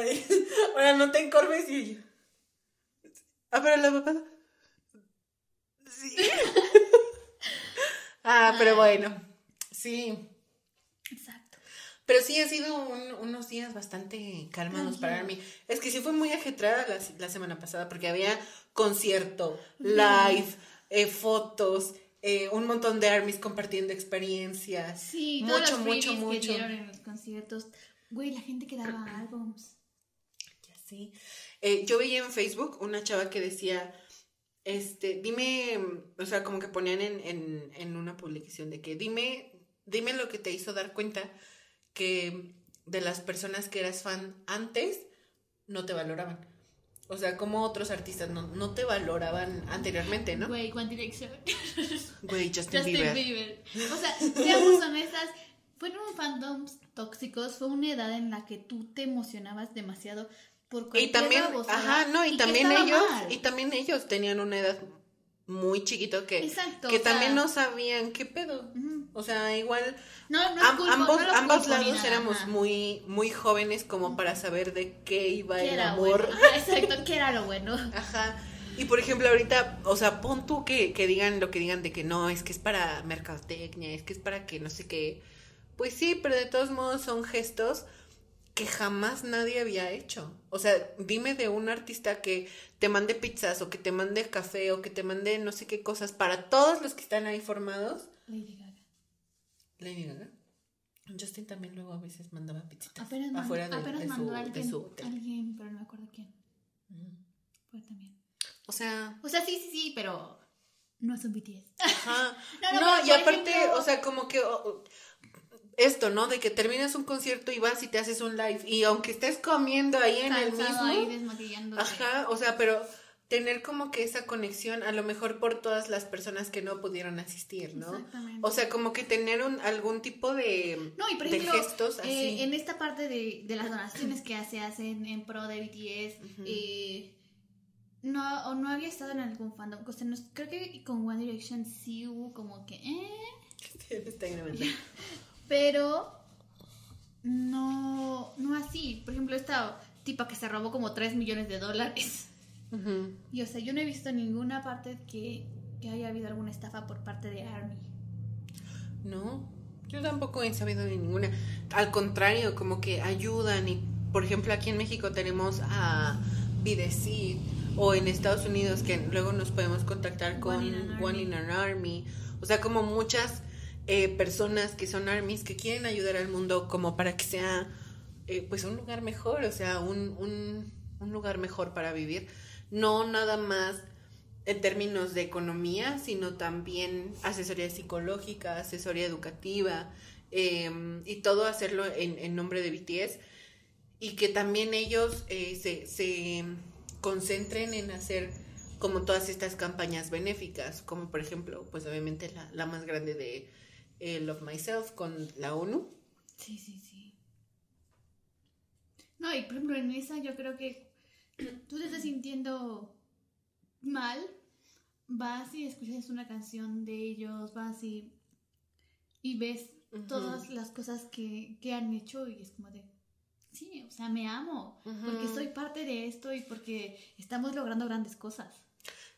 ahora 0.76 0.94
no 0.94 1.12
te 1.12 1.20
encorves 1.20 1.70
y 1.70 1.96
yo. 1.96 2.02
A 3.52 3.60
ver, 3.60 3.80
la 3.80 3.92
papada. 3.92 4.24
Sí. 5.90 6.16
ah, 8.24 8.56
pero 8.60 8.76
bueno. 8.76 9.22
Sí. 9.72 10.29
Pero 12.10 12.24
sí 12.26 12.40
ha 12.42 12.50
sido 12.50 12.76
un- 12.90 13.14
unos 13.22 13.50
días 13.50 13.76
bastante 13.76 14.50
calmados 14.52 14.98
para 14.98 15.22
mí. 15.24 15.40
Es 15.68 15.80
que 15.80 15.92
sí 15.92 16.00
fue 16.00 16.12
muy 16.12 16.32
ajetrada 16.32 16.88
la, 16.88 16.98
la 17.20 17.30
semana 17.30 17.60
pasada 17.60 17.88
porque 17.88 18.08
había 18.08 18.36
concierto, 18.74 19.60
live, 19.78 20.48
eh, 20.90 21.06
fotos, 21.06 21.94
eh, 22.24 22.50
un 22.52 22.66
montón 22.66 23.00
de 23.00 23.10
armies 23.10 23.38
compartiendo 23.38 23.94
experiencias. 23.94 25.04
Sí, 25.04 25.42
mucho, 25.44 25.58
todos 25.58 25.70
los 25.70 25.80
mucho, 25.82 26.14
mucho. 26.16 26.56
que 26.56 26.56
en 26.64 26.88
los 26.88 26.98
conciertos. 27.02 27.68
Güey, 28.10 28.32
la 28.32 28.42
gente 28.42 28.66
que 28.66 28.76
daba 28.76 29.06
álbums. 29.20 29.76
Ya 30.68 30.74
sí. 30.88 31.14
Eh, 31.62 31.86
yo 31.86 32.00
veía 32.00 32.26
en 32.26 32.32
Facebook 32.32 32.80
una 32.82 33.04
chava 33.04 33.30
que 33.30 33.40
decía, 33.40 33.94
este, 34.64 35.22
dime, 35.22 35.78
o 36.18 36.26
sea, 36.26 36.44
como 36.44 36.58
que 36.58 36.70
ponían 36.70 37.02
en, 37.02 37.20
en, 37.20 37.72
en 37.76 37.96
una 37.96 38.18
publicación 38.18 38.72
de 38.72 38.82
que 38.82 38.96
dime, 38.96 39.52
dime 39.86 40.14
lo 40.14 40.28
que 40.28 40.40
te 40.40 40.50
hizo 40.50 40.74
dar 40.74 40.94
cuenta 40.94 41.22
que 41.94 42.56
de 42.86 43.02
las 43.02 43.22
personas 43.22 43.70
que 43.70 43.80
eras 43.82 44.04
fan 44.04 44.36
antes 44.48 45.00
no 45.68 45.86
te 45.86 45.94
valoraban. 45.94 46.40
O 47.08 47.18
sea, 47.18 47.38
como 47.38 47.64
otros 47.64 47.90
artistas 47.90 48.30
no, 48.30 48.48
no 48.48 48.76
te 48.76 48.84
valoraban 48.84 49.68
anteriormente, 49.70 50.36
¿no? 50.36 50.48
Güey, 50.48 50.72
One 50.72 50.88
Direction. 50.88 51.32
Güey, 52.22 52.52
Justin, 52.54 52.82
Justin 52.82 52.84
Bieber. 52.86 53.14
Bieber. 53.14 53.64
O 53.92 53.96
sea, 53.96 54.16
seamos 54.20 54.84
honestas, 54.84 55.30
fueron 55.80 56.02
fandoms 56.16 56.78
tóxicos, 56.94 57.56
fue 57.56 57.68
una 57.70 57.94
edad 57.94 58.14
en 58.14 58.30
la 58.30 58.46
que 58.46 58.58
tú 58.58 58.86
te 58.94 59.04
emocionabas 59.04 59.74
demasiado 59.74 60.30
por 60.68 60.84
Y 60.84 60.86
cualquier 60.86 61.12
también, 61.12 61.44
babosada, 61.46 61.80
ajá, 61.80 62.12
no, 62.12 62.26
y, 62.26 62.32
que 62.32 62.38
también 62.38 62.72
ellos, 62.72 63.02
mal. 63.10 63.32
y 63.32 63.38
también 63.38 63.74
ellos 63.74 64.08
tenían 64.08 64.40
una 64.40 64.60
edad 64.60 64.78
muy 65.50 65.84
chiquito 65.84 66.26
que, 66.26 66.38
Exacto, 66.46 66.88
que 66.88 67.00
sea- 67.00 67.12
también 67.12 67.36
no 67.36 67.48
sabían 67.48 68.12
qué 68.12 68.26
pedo. 68.26 68.72
O 69.14 69.24
sea, 69.24 69.58
igual 69.58 69.82
No, 70.30 70.56
no 70.56 70.62
ambos, 70.64 70.88
no 70.88 70.94
ambos 71.34 71.68
lados 71.68 71.88
nada, 71.96 72.08
éramos 72.08 72.38
ajá. 72.38 72.48
muy, 72.48 73.02
muy 73.08 73.30
jóvenes 73.32 73.84
como 73.84 74.16
para 74.16 74.36
saber 74.36 74.74
de 74.74 74.96
qué 75.04 75.28
iba 75.30 75.58
¿Qué 75.58 75.74
el 75.74 75.80
amor. 75.82 76.22
bueno? 76.28 76.28
Ajá, 76.34 76.58
exacto, 76.58 77.04
¿qué 77.06 77.16
era 77.16 77.32
lo 77.32 77.44
bueno? 77.46 77.74
Ajá. 77.96 78.38
Y 78.78 78.86
por 78.86 79.00
ejemplo, 79.00 79.28
ahorita, 79.28 79.80
o 79.84 79.98
sea, 79.98 80.22
pon 80.22 80.46
tú 80.46 80.64
que, 80.64 80.94
que 80.94 81.06
digan 81.08 81.40
lo 81.42 81.52
que 81.52 81.60
digan 81.60 81.82
de 81.82 81.92
que 81.92 82.04
no, 82.06 82.30
es 82.30 82.44
que 82.44 82.54
es 82.54 82.60
para 82.60 83.02
mercadotecnia, 83.04 83.92
es 83.94 84.04
que 84.04 84.14
es 84.14 84.20
para 84.20 84.46
que 84.46 84.60
no 84.62 84.70
sé 84.70 84.88
qué. 84.88 85.22
Pues 85.76 85.94
sí, 85.94 86.18
pero 86.22 86.36
de 86.36 86.46
todos 86.46 86.70
modos 86.72 87.02
son 87.02 87.24
gestos 87.26 87.86
que 88.54 88.68
jamás 88.68 89.24
nadie 89.24 89.60
había 89.60 89.90
hecho. 89.92 90.32
O 90.50 90.60
sea, 90.60 90.74
dime 91.00 91.34
de 91.34 91.48
un 91.50 91.70
artista 91.70 92.22
que 92.22 92.48
te 92.80 92.90
mande 92.90 93.14
pizzas 93.16 93.62
o 93.62 93.70
que 93.70 93.78
te 93.78 93.92
mande 93.92 94.30
café 94.30 94.72
o 94.72 94.82
que 94.82 94.90
te 94.90 95.04
mande 95.04 95.38
no 95.40 95.52
sé 95.52 95.68
qué 95.68 95.84
cosas 95.84 96.12
para 96.12 96.50
todos 96.50 96.82
los 96.82 96.94
que 96.94 97.02
están 97.02 97.26
ahí 97.28 97.40
formados. 97.42 98.08
Lady 98.28 98.56
Gaga. 98.58 98.82
Lady 99.80 100.04
Gaga. 100.06 100.30
Justin 101.20 101.46
también 101.48 101.74
luego 101.76 101.94
a 101.94 101.98
veces 101.98 102.32
mandaba 102.34 102.62
pizzitas 102.70 103.04
Apenas 103.06 103.32
mandó, 103.32 103.46
afuera 103.46 103.68
de, 103.68 103.76
apenas 103.76 104.02
de 104.02 104.06
su, 104.08 104.14
mandó 104.14 104.32
a 104.32 104.38
de 104.38 104.44
alguien, 104.46 104.70
su 104.70 104.78
hotel. 104.82 105.06
alguien, 105.08 105.56
pero 105.58 105.72
no 105.72 105.80
me 105.80 105.84
acuerdo 105.86 106.08
quién. 106.14 106.28
Ujú. 106.92 107.10
Fue 107.72 107.82
también. 107.82 108.16
O 108.68 108.72
sea, 108.72 109.20
O 109.24 109.28
sea, 109.30 109.44
sí, 109.46 109.60
sí, 109.60 109.70
sí, 109.72 109.92
pero 109.96 110.40
no 111.00 111.16
es 111.16 111.26
un 111.26 111.34
BTS. 111.34 111.74
Ajá. 111.80 112.38
No, 112.62 112.80
No, 112.80 112.98
no, 113.02 113.06
y 113.08 113.12
aparte, 113.12 113.50
ejemplo- 113.52 113.80
o 113.80 113.82
sea, 113.82 114.02
como 114.02 114.28
que 114.28 114.40
o- 114.42 114.84
esto, 115.80 116.10
¿no? 116.10 116.28
De 116.28 116.40
que 116.40 116.50
terminas 116.50 116.94
un 116.96 117.04
concierto 117.04 117.52
y 117.52 117.60
vas 117.60 117.82
y 117.84 117.88
te 117.88 117.98
haces 118.00 118.22
un 118.22 118.38
live. 118.38 118.62
Y 118.68 118.84
aunque 118.84 119.12
estés 119.12 119.38
comiendo 119.38 119.98
ahí 119.98 120.20
en 120.22 120.34
el 120.34 120.52
mismo. 120.52 120.82
ahí. 120.84 121.06
Ajá, 121.80 122.28
o 122.30 122.38
sea, 122.38 122.58
pero 122.58 122.82
tener 123.28 123.62
como 123.62 123.92
que 123.92 124.04
esa 124.04 124.26
conexión, 124.26 124.82
a 124.82 124.92
lo 124.92 125.04
mejor 125.04 125.40
por 125.40 125.62
todas 125.62 125.88
las 125.90 126.04
personas 126.06 126.50
que 126.50 126.64
no 126.64 126.82
pudieron 126.82 127.20
asistir, 127.20 127.76
¿no? 127.76 127.88
Exactamente. 127.94 128.40
O 128.42 128.50
sea, 128.52 128.70
como 128.70 128.92
que 128.92 129.04
tener 129.04 129.44
un, 129.44 129.62
algún 129.62 130.02
tipo 130.02 130.34
de, 130.34 130.94
No, 130.98 131.06
y 131.12 131.16
por 131.16 131.30
de 131.30 131.38
ejemplo, 131.38 131.62
gestos 131.62 132.00
así. 132.00 132.10
eh, 132.10 132.44
en 132.44 132.54
esta 132.56 132.80
parte 132.80 133.08
de, 133.08 133.44
de 133.46 133.56
las 133.56 133.70
donaciones 133.70 134.22
que 134.22 134.44
se 134.46 134.60
hacen 134.62 135.06
en 135.06 135.26
pro 135.26 135.48
de 135.48 135.62
BTS, 135.62 136.44
eh, 136.46 137.14
no, 138.02 138.48
o 138.50 138.56
no 138.56 138.70
había 138.70 138.88
estado 138.88 139.12
en 139.12 139.20
algún 139.20 139.54
fandom. 139.56 139.82
O 139.88 139.92
sea, 139.94 140.08
no- 140.08 140.18
creo 140.34 140.50
que 140.50 140.84
con 140.84 141.08
One 141.08 141.24
Direction 141.24 141.66
sí 141.66 142.08
hubo 142.08 142.34
como 142.34 142.66
que, 142.66 142.76
eh, 142.76 143.10
Está. 143.92 144.26
pero 145.50 146.14
no, 147.24 148.34
no 148.38 148.56
así. 148.56 149.02
Por 149.04 149.14
ejemplo, 149.14 149.36
esta 149.36 149.82
tipa 150.04 150.28
que 150.28 150.36
se 150.36 150.48
robó 150.48 150.72
como 150.72 150.94
3 150.94 151.16
millones 151.16 151.50
de 151.50 151.60
dólares. 151.60 152.28
Y 153.34 153.42
o 153.42 153.48
sea, 153.48 153.60
yo 153.60 153.74
no 153.74 153.80
he 153.80 153.86
visto 153.86 154.12
ninguna 154.12 154.64
parte 154.64 155.00
que, 155.12 155.44
que 155.82 155.90
haya 155.90 156.08
habido 156.08 156.28
alguna 156.28 156.52
estafa 156.52 156.86
por 156.86 157.00
parte 157.00 157.30
de 157.32 157.42
Army. 157.42 157.76
No, 159.04 159.50
Yo 159.88 160.02
tampoco 160.02 160.44
he 160.44 160.54
sabido 160.54 160.86
de 160.86 160.96
ninguna. 160.96 161.32
Al 161.74 161.90
contrario, 161.90 162.54
como 162.54 162.80
que 162.80 163.02
ayudan 163.02 163.68
y, 163.68 163.82
por 164.12 164.24
ejemplo, 164.24 164.54
aquí 164.54 164.70
en 164.70 164.78
México 164.78 165.12
tenemos 165.12 165.62
a 165.64 166.20
Videcid 166.64 167.38
o 167.76 167.96
en 167.96 168.08
Estados 168.08 168.46
Unidos 168.46 168.84
que 168.84 168.98
luego 169.12 169.32
nos 169.32 169.50
podemos 169.50 169.84
contactar 169.84 170.40
con 170.40 170.58
One 170.58 170.68
in 170.68 170.76
an 170.76 171.04
One 171.04 171.22
in 171.22 171.34
an 171.34 171.50
Army. 171.50 172.06
O 172.40 172.46
sea, 172.46 172.62
como 172.62 172.84
muchas 172.84 173.42
eh, 173.92 174.08
personas 174.08 174.76
que 174.76 174.86
son 174.86 175.10
armies 175.10 175.44
que 175.44 175.56
quieren 175.56 175.88
ayudar 175.88 176.16
al 176.16 176.28
mundo 176.28 176.68
como 176.68 176.96
para 176.96 177.18
que 177.18 177.26
sea 177.26 177.68
eh, 178.28 178.46
pues 178.48 178.64
un 178.64 178.76
lugar 178.76 179.02
mejor, 179.02 179.44
o 179.44 179.52
sea, 179.52 179.80
un, 179.80 180.16
un, 180.20 181.12
lugar 181.12 181.40
mejor 181.40 181.74
para 181.74 181.92
vivir. 181.92 182.28
No 182.70 183.08
nada 183.08 183.38
más 183.38 183.78
en 184.46 184.62
términos 184.62 185.16
de 185.16 185.22
economía, 185.24 185.98
sino 185.98 186.36
también 186.38 187.16
asesoría 187.24 187.68
psicológica, 187.72 188.58
asesoría 188.58 189.08
educativa 189.08 189.92
eh, 190.30 190.70
y 191.06 191.16
todo 191.24 191.48
hacerlo 191.48 191.84
en, 191.84 192.20
en, 192.20 192.36
nombre 192.36 192.62
de 192.62 192.70
BTS 192.70 193.18
y 194.00 194.16
que 194.16 194.30
también 194.30 194.76
ellos 194.76 195.24
eh, 195.30 195.60
se, 195.60 195.88
se, 195.88 196.46
concentren 197.02 197.74
en 197.74 197.90
hacer 197.90 198.30
como 198.78 199.02
todas 199.02 199.30
estas 199.30 199.56
campañas 199.56 200.12
benéficas, 200.12 200.84
como 200.84 201.10
por 201.10 201.22
ejemplo, 201.22 201.66
pues 201.72 201.88
obviamente 201.88 202.32
la, 202.36 202.48
la 202.54 202.68
más 202.68 202.86
grande 202.86 203.16
de 203.16 203.50
eh, 204.00 204.20
Love 204.22 204.42
Myself 204.42 204.92
con 204.92 205.28
la 205.38 205.56
ONU. 205.56 205.88
Sí, 206.38 206.58
sí, 206.58 206.80
sí. 206.80 207.14
No, 209.20 209.36
y 209.36 209.44
por 209.44 209.54
ejemplo 209.54 209.76
en 209.76 209.92
esa 209.92 210.18
yo 210.20 210.36
creo 210.36 210.58
que 210.58 210.92
tú 211.68 211.78
te 211.78 211.86
estás 211.86 212.04
sintiendo 212.04 212.96
mal, 213.82 214.20
vas 215.08 215.54
y 215.54 215.66
escuchas 215.66 216.10
una 216.10 216.28
canción 216.28 216.86
de 216.86 216.96
ellos, 216.96 217.54
vas 217.54 217.84
y, 217.84 218.14
y 219.22 219.38
ves 219.38 219.70
uh 219.92 219.98
-huh. 219.98 220.08
todas 220.08 220.50
las 220.50 220.72
cosas 220.72 221.04
que, 221.12 221.58
que, 221.62 221.74
han 221.74 221.94
hecho 221.94 222.28
y 222.28 222.42
es 222.42 222.52
como 222.52 222.70
de, 222.72 222.84
sí, 223.52 223.86
o 223.88 223.92
sea, 223.92 224.10
me 224.10 224.28
amo, 224.28 224.82
uh 224.86 224.90
-huh. 224.90 225.06
porque 225.06 225.28
soy 225.28 225.48
parte 225.48 225.84
de 225.84 226.08
esto 226.08 226.34
y 226.34 226.42
porque 226.42 226.98
estamos 227.18 227.56
logrando 227.56 227.86
grandes 227.86 228.16
cosas. 228.16 228.62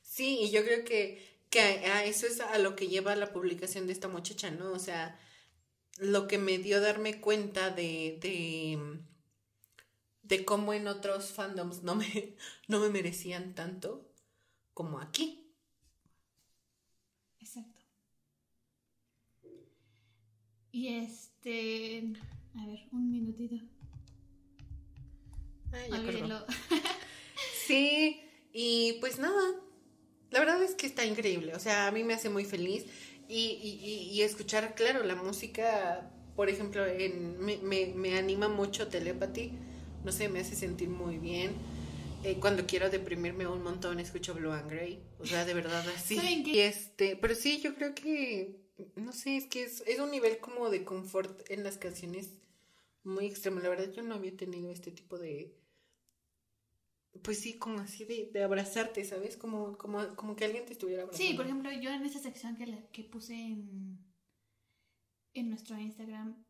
Sí, 0.02 0.40
y 0.42 0.52
yo 0.52 0.64
creo 0.64 0.84
que, 0.84 1.31
que 1.52 1.60
a 1.60 2.06
eso 2.06 2.26
es 2.26 2.40
a 2.40 2.58
lo 2.58 2.76
que 2.76 2.88
lleva 2.88 3.16
la 3.16 3.34
publicación 3.34 3.86
de 3.86 3.94
esta 3.94 4.08
muchacha, 4.08 4.50
¿no? 4.50 4.72
O 4.72 4.80
sea, 4.80 5.20
lo 5.98 6.28
que 6.28 6.38
me 6.38 6.58
dio 6.58 6.80
darme 6.80 7.20
cuenta 7.20 7.70
de, 7.70 8.18
de, 8.22 9.02
de 10.24 10.46
cómo 10.46 10.74
en 10.74 10.88
otros 10.88 11.34
fandoms 11.34 11.84
no 11.84 11.96
me, 11.96 12.38
no 12.70 12.80
me 12.80 12.90
merecían 12.90 13.54
tanto 13.54 14.10
como 14.74 15.00
aquí. 15.00 15.54
Exacto. 17.42 17.82
Y 20.72 20.88
este. 20.88 22.14
A 22.56 22.66
ver, 22.66 22.80
un 22.94 23.12
minutito. 23.12 23.58
Ah, 25.74 25.86
ya 25.90 26.46
sí, 27.68 28.22
y 28.54 28.94
pues 29.02 29.20
nada. 29.20 29.71
La 30.32 30.40
verdad 30.40 30.64
es 30.64 30.76
que 30.76 30.88
está 30.88 31.06
increíble. 31.06 31.54
O 31.54 31.60
sea, 31.60 31.88
a 31.88 31.92
mí 31.92 32.04
me 32.04 32.14
hace 32.14 32.30
muy 32.30 32.46
feliz. 32.46 32.86
Y, 33.28 33.60
y, 33.62 34.10
y 34.12 34.22
escuchar, 34.24 34.76
claro, 34.76 35.04
la 35.04 35.16
música, 35.16 36.10
por 36.36 36.50
ejemplo, 36.50 36.86
en, 36.86 37.40
me, 37.40 37.58
me, 37.58 37.94
me 37.96 38.18
anima 38.18 38.48
mucho 38.48 38.88
Telepathy. 38.88 39.52
No 40.04 40.12
sé, 40.12 40.28
me 40.30 40.40
hace 40.40 40.56
sentir 40.56 40.90
muy 40.90 41.18
bien. 41.18 41.52
Eh, 42.24 42.38
cuando 42.40 42.68
quiero 42.68 42.90
deprimirme 42.90 43.48
un 43.48 43.64
montón 43.64 44.00
escucho 44.00 44.34
Blue 44.34 44.52
and 44.52 44.70
Grey. 44.70 45.02
O 45.20 45.26
sea, 45.26 45.46
de 45.46 45.54
verdad 45.54 45.84
así. 45.96 46.20
Y 46.46 46.60
este, 46.60 47.16
pero 47.16 47.36
sí, 47.36 47.60
yo 47.62 47.74
creo 47.76 47.96
que, 47.96 48.58
no 48.96 49.12
sé, 49.12 49.38
es 49.38 49.46
que 49.46 49.64
es, 49.64 49.84
es 49.88 50.00
un 50.00 50.12
nivel 50.12 50.38
como 50.38 50.70
de 50.70 50.84
confort 50.84 51.50
en 51.50 51.64
las 51.64 51.78
canciones 51.78 52.30
muy 53.04 53.26
extremo. 53.26 53.60
La 53.60 53.70
verdad, 53.70 53.92
yo 53.92 54.04
no 54.04 54.16
había 54.16 54.36
tenido 54.36 54.72
este 54.72 54.92
tipo 54.92 55.18
de, 55.18 55.56
pues 57.24 57.40
sí, 57.40 57.58
como 57.58 57.80
así 57.80 58.06
de, 58.06 58.30
de 58.32 58.44
abrazarte, 58.44 59.04
¿sabes? 59.04 59.38
Como, 59.38 59.78
como, 59.78 60.16
como 60.16 60.36
que 60.36 60.46
alguien 60.46 60.66
te 60.66 60.74
estuviera 60.74 61.04
abrazando. 61.04 61.28
Sí, 61.28 61.36
por 61.36 61.46
ejemplo, 61.46 61.72
yo 61.72 61.92
en 61.92 62.04
esa 62.04 62.20
sección 62.20 62.56
que, 62.56 62.68
la, 62.68 62.82
que 62.92 63.04
puse 63.04 63.34
en, 63.34 64.00
en 65.34 65.50
nuestro 65.50 65.78
Instagram 65.78 66.46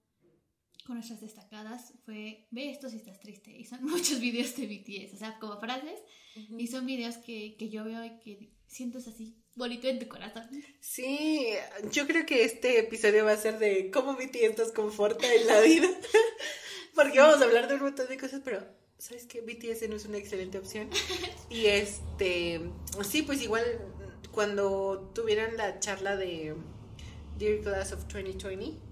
con 0.86 0.95
nuestras 0.95 1.21
destacadas 1.21 1.93
fue 2.06 2.47
ve 2.52 2.71
esto 2.71 2.89
si 2.89 2.97
estás 2.97 3.19
triste 3.19 3.52
y 3.52 3.65
son 3.65 3.84
muchos 3.86 4.19
videos 4.19 4.56
de 4.56 4.67
BTS 4.67 5.13
o 5.13 5.17
sea 5.17 5.38
como 5.39 5.60
frases 5.60 6.00
uh 6.36 6.39
-huh. 6.39 6.62
y 6.62 6.67
son 6.67 6.86
videos 6.86 7.17
que, 7.17 7.56
que 7.58 7.69
yo 7.69 7.84
veo 7.84 8.04
y 8.04 8.19
que 8.19 8.54
sientes 8.67 9.08
así 9.08 9.38
bonito 9.56 9.88
en 9.88 10.00
tu 10.00 10.08
corazón 10.08 10.50
sí 10.80 11.50
yo 11.91 12.08
creo 12.08 12.26
que 12.26 12.43
este 12.43 12.80
episodio 12.80 13.26
va 13.26 13.34
a 13.34 13.38
ser 13.38 13.60
de 13.60 13.91
cómo 13.91 14.15
BTS 14.15 14.58
nos 14.58 14.71
conforta 14.71 15.32
en 15.34 15.45
la 15.45 15.62
vida 15.62 15.88
porque 16.95 17.13
sí. 17.13 17.17
vamos 17.19 17.41
a 17.41 17.45
hablar 17.45 17.67
de 17.67 17.76
un 17.76 17.82
montón 17.82 18.08
de 18.08 18.17
cosas 18.17 18.41
pero 18.43 18.81
sabes 19.02 19.26
que 19.26 19.42
BTS 19.42 19.90
no 19.90 19.96
es 19.96 20.06
una 20.06 20.18
excelente 20.18 20.60
opción 20.60 20.88
y 21.50 21.66
este 21.66 22.62
sí 23.04 23.24
pues 23.24 23.42
igual 23.42 23.64
cuando 24.32 25.12
tuvieran 25.16 25.58
la 25.58 25.80
charla 25.80 26.16
de 26.16 26.56
Dear 27.40 27.62
Class 27.62 27.94
of 27.94 28.04
2020 28.08 28.92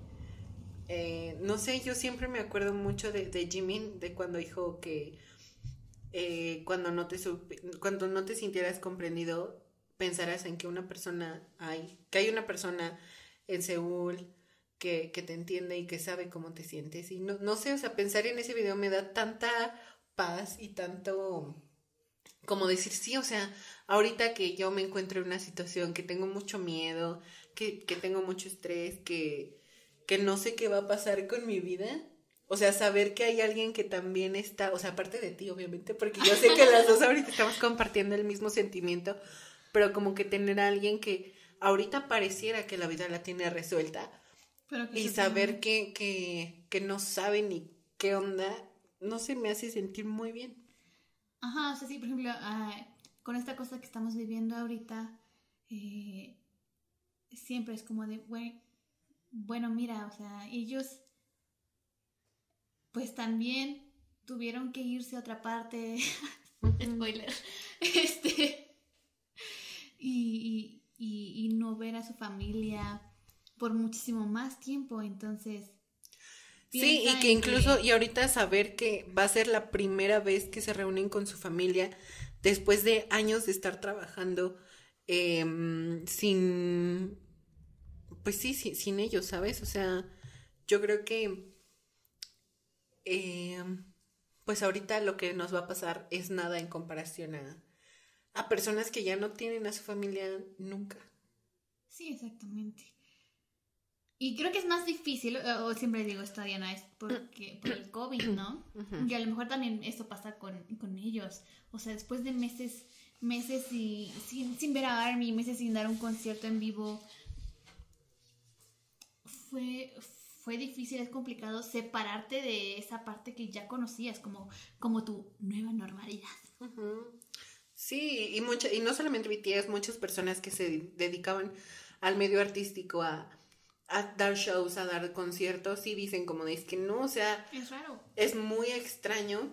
eh, 0.92 1.38
no 1.42 1.60
sé, 1.60 1.80
yo 1.82 1.94
siempre 1.94 2.28
me 2.28 2.40
acuerdo 2.40 2.74
mucho 2.74 3.12
de, 3.12 3.28
de 3.28 3.48
Jimin, 3.48 4.00
de 4.00 4.16
cuando 4.16 4.40
dijo 4.40 4.80
que 4.80 5.20
eh, 6.14 6.64
cuando, 6.66 6.90
no 6.90 7.08
te 7.08 7.18
cuando 7.80 8.08
no 8.08 8.26
te 8.26 8.34
sintieras 8.34 8.80
comprendido, 8.80 9.64
pensarás 9.98 10.46
en 10.46 10.58
que 10.58 10.66
una 10.66 10.88
persona 10.88 11.48
hay, 11.60 12.00
que 12.10 12.18
hay 12.18 12.30
una 12.30 12.48
persona 12.48 13.00
en 13.48 13.62
Seúl 13.62 14.34
que, 14.80 15.12
que 15.12 15.22
te 15.22 15.34
entiende 15.34 15.78
y 15.78 15.86
que 15.86 16.00
sabe 16.00 16.28
cómo 16.28 16.54
te 16.56 16.64
sientes. 16.64 17.12
Y 17.12 17.20
no, 17.20 17.38
no 17.38 17.56
sé, 17.56 17.72
o 17.72 17.78
sea, 17.78 17.96
pensar 17.96 18.26
en 18.26 18.40
ese 18.40 18.56
video 18.56 18.76
me 18.76 18.90
da 18.90 19.14
tanta 19.14 19.80
paz 20.20 20.58
y 20.60 20.70
tanto 20.70 21.56
como 22.46 22.68
decir, 22.68 22.92
sí, 22.92 23.16
o 23.16 23.24
sea, 23.24 23.54
ahorita 23.88 24.34
que 24.34 24.56
yo 24.56 24.72
me 24.72 24.82
encuentro 24.82 25.22
en 25.22 25.28
una 25.28 25.40
situación 25.40 25.94
que 25.94 26.04
tengo 26.04 26.28
mucho 26.28 26.60
miedo, 26.60 27.22
que, 27.56 27.86
que 27.86 27.96
tengo 27.96 28.22
mucho 28.22 28.48
estrés, 28.48 29.00
que 29.00 29.60
que 30.10 30.18
no 30.18 30.38
sé 30.38 30.56
qué 30.56 30.68
va 30.68 30.80
a 30.80 30.88
pasar 30.88 31.28
con 31.28 31.46
mi 31.46 31.60
vida. 31.60 31.86
O 32.48 32.58
sea, 32.58 32.74
saber 32.74 33.14
que 33.14 33.26
hay 33.26 33.42
alguien 33.42 33.74
que 33.74 33.84
también 33.84 34.36
está, 34.36 34.74
o 34.74 34.80
sea, 34.80 34.90
aparte 34.90 35.20
de 35.20 35.30
ti, 35.30 35.52
obviamente, 35.52 35.94
porque 35.94 36.20
yo 36.26 36.36
sé 36.36 36.48
que 36.56 36.66
las 36.66 36.88
dos 36.88 37.00
ahorita 37.04 37.30
estamos 37.30 37.58
compartiendo 37.60 38.16
el 38.16 38.24
mismo 38.24 38.50
sentimiento, 38.50 39.16
pero 39.72 39.94
como 39.94 40.16
que 40.16 40.26
tener 40.26 40.60
a 40.60 40.68
alguien 40.68 41.00
que 41.00 41.36
ahorita 41.60 42.08
pareciera 42.08 42.66
que 42.66 42.80
la 42.80 42.88
vida 42.88 43.08
la 43.08 43.22
tiene 43.22 43.52
resuelta 43.52 44.12
y 44.96 45.10
saber 45.10 45.60
que, 45.60 45.94
que, 45.94 46.66
que 46.70 46.82
no 46.82 46.98
sabe 46.98 47.44
ni 47.44 47.70
qué 48.00 48.16
onda, 48.16 48.52
no 49.00 49.20
se 49.20 49.36
me 49.36 49.50
hace 49.50 49.72
sentir 49.72 50.06
muy 50.06 50.32
bien. 50.32 50.68
Ajá, 51.42 51.74
o 51.74 51.76
sea, 51.76 51.88
sí, 51.88 51.98
por 52.00 52.08
ejemplo, 52.08 52.32
uh, 52.32 52.72
con 53.24 53.36
esta 53.36 53.56
cosa 53.56 53.80
que 53.80 53.86
estamos 53.86 54.16
viviendo 54.16 54.56
ahorita, 54.56 55.20
eh, 55.70 56.38
siempre 57.32 57.76
es 57.76 57.84
como 57.84 58.06
de, 58.06 58.18
güey, 58.18 58.62
bueno, 59.32 59.70
mira, 59.70 60.06
o 60.08 60.12
sea, 60.12 60.48
ellos 60.50 61.00
pues 62.92 63.14
también 63.14 63.92
tuvieron 64.26 64.72
que 64.72 64.82
irse 64.82 65.16
a 65.16 65.20
otra 65.20 65.42
parte. 65.42 65.98
Spoiler. 66.84 67.34
Este. 67.80 68.76
Y, 69.98 70.84
y, 70.98 71.46
y, 71.46 71.50
no 71.56 71.78
ver 71.78 71.96
a 71.96 72.06
su 72.06 72.14
familia 72.14 73.02
por 73.58 73.74
muchísimo 73.74 74.28
más 74.28 74.60
tiempo. 74.60 75.02
Entonces. 75.02 75.72
Sí, 76.72 77.02
y 77.06 77.20
que 77.20 77.30
incluso, 77.32 77.80
que... 77.80 77.80
y 77.80 77.92
ahorita 77.92 78.28
saber 78.28 78.76
que 78.76 79.12
va 79.18 79.24
a 79.24 79.28
ser 79.28 79.48
la 79.48 79.72
primera 79.72 80.20
vez 80.20 80.48
que 80.50 80.62
se 80.62 80.74
reúnen 80.74 81.10
con 81.10 81.26
su 81.28 81.38
familia 81.38 81.90
después 82.42 82.84
de 82.84 83.08
años 83.10 83.46
de 83.46 83.52
estar 83.52 83.82
trabajando 83.82 84.58
eh, 85.08 85.44
sin 86.08 87.18
pues 88.24 88.38
sí, 88.40 88.54
sin 88.54 89.00
ellos, 89.00 89.26
¿sabes? 89.28 89.62
O 89.62 89.66
sea, 89.66 90.06
yo 90.68 90.82
creo 90.82 91.04
que, 91.06 91.54
eh, 93.06 93.64
pues 94.46 94.64
ahorita 94.64 95.00
lo 95.02 95.18
que 95.18 95.34
nos 95.34 95.54
va 95.54 95.60
a 95.60 95.68
pasar 95.68 96.08
es 96.12 96.30
nada 96.30 96.60
en 96.60 96.68
comparación 96.68 97.36
a, 97.36 97.64
a 98.34 98.50
personas 98.50 98.92
que 98.92 99.04
ya 99.04 99.16
no 99.18 99.34
tienen 99.34 99.68
a 99.68 99.74
su 99.74 99.84
familia 99.84 100.28
nunca. 100.60 100.98
Sí, 101.88 102.08
exactamente. 102.14 102.94
Y 104.22 104.36
creo 104.36 104.52
que 104.52 104.60
es 104.60 104.66
más 104.66 104.86
difícil, 104.86 105.38
o 105.38 105.74
siempre 105.74 106.04
digo 106.04 106.22
esto, 106.22 106.44
Diana, 106.44 106.74
es 106.74 106.84
porque, 106.98 107.58
por 107.62 107.72
el 107.72 107.90
COVID, 107.90 108.28
¿no? 108.32 108.66
Uh 108.76 108.82
-huh. 108.82 109.10
Y 109.10 109.14
a 109.14 109.20
lo 109.20 109.28
mejor 109.28 109.48
también 109.48 109.82
esto 109.82 110.10
pasa 110.10 110.38
con, 110.38 110.62
con 110.78 111.00
ellos. 111.00 111.42
O 111.72 111.80
sea, 111.80 111.94
después 111.94 112.26
de 112.26 112.34
meses, 112.34 112.86
meses 113.22 113.72
y, 113.72 114.12
sin, 114.28 114.60
sin 114.60 114.74
ver 114.74 114.84
a 114.86 115.06
Army, 115.06 115.32
meses 115.32 115.60
sin 115.60 115.74
dar 115.74 115.88
un 115.88 115.98
concierto 115.98 116.48
en 116.48 116.60
vivo, 116.60 117.02
fue, 119.50 119.94
fue 120.44 120.58
difícil, 120.58 121.00
es 121.00 121.10
complicado 121.10 121.64
separarte 121.64 122.42
de 122.42 122.78
esa 122.78 123.06
parte 123.06 123.34
que 123.34 123.48
ya 123.48 123.70
conocías 123.70 124.20
como, 124.20 124.50
como 124.80 125.06
tu 125.06 125.32
nueva 125.40 125.72
normalidad. 125.72 126.28
Uh 126.60 126.66
-huh. 126.66 127.06
Sí, 127.74 128.36
y, 128.36 128.42
mucha, 128.42 128.70
y 128.74 128.82
no 128.82 128.94
solamente 128.94 129.30
BTS, 129.30 129.70
muchas 129.70 129.96
personas 129.96 130.42
que 130.42 130.52
se 130.52 130.92
dedicaban 130.98 131.54
al 132.02 132.18
medio 132.18 132.42
artístico 132.42 133.02
a, 133.02 133.39
a 133.90 134.14
dar 134.18 134.36
shows, 134.36 134.78
a 134.78 134.86
dar 134.86 135.12
conciertos, 135.14 135.86
y 135.88 135.96
dicen 135.96 136.26
como 136.26 136.46
de, 136.46 136.54
es 136.54 136.64
que 136.66 136.78
no, 136.78 137.02
o 137.02 137.08
sea, 137.08 137.46
Es 137.52 137.70
raro. 137.70 138.00
es 138.16 138.36
muy 138.36 138.68
extraño 138.68 139.52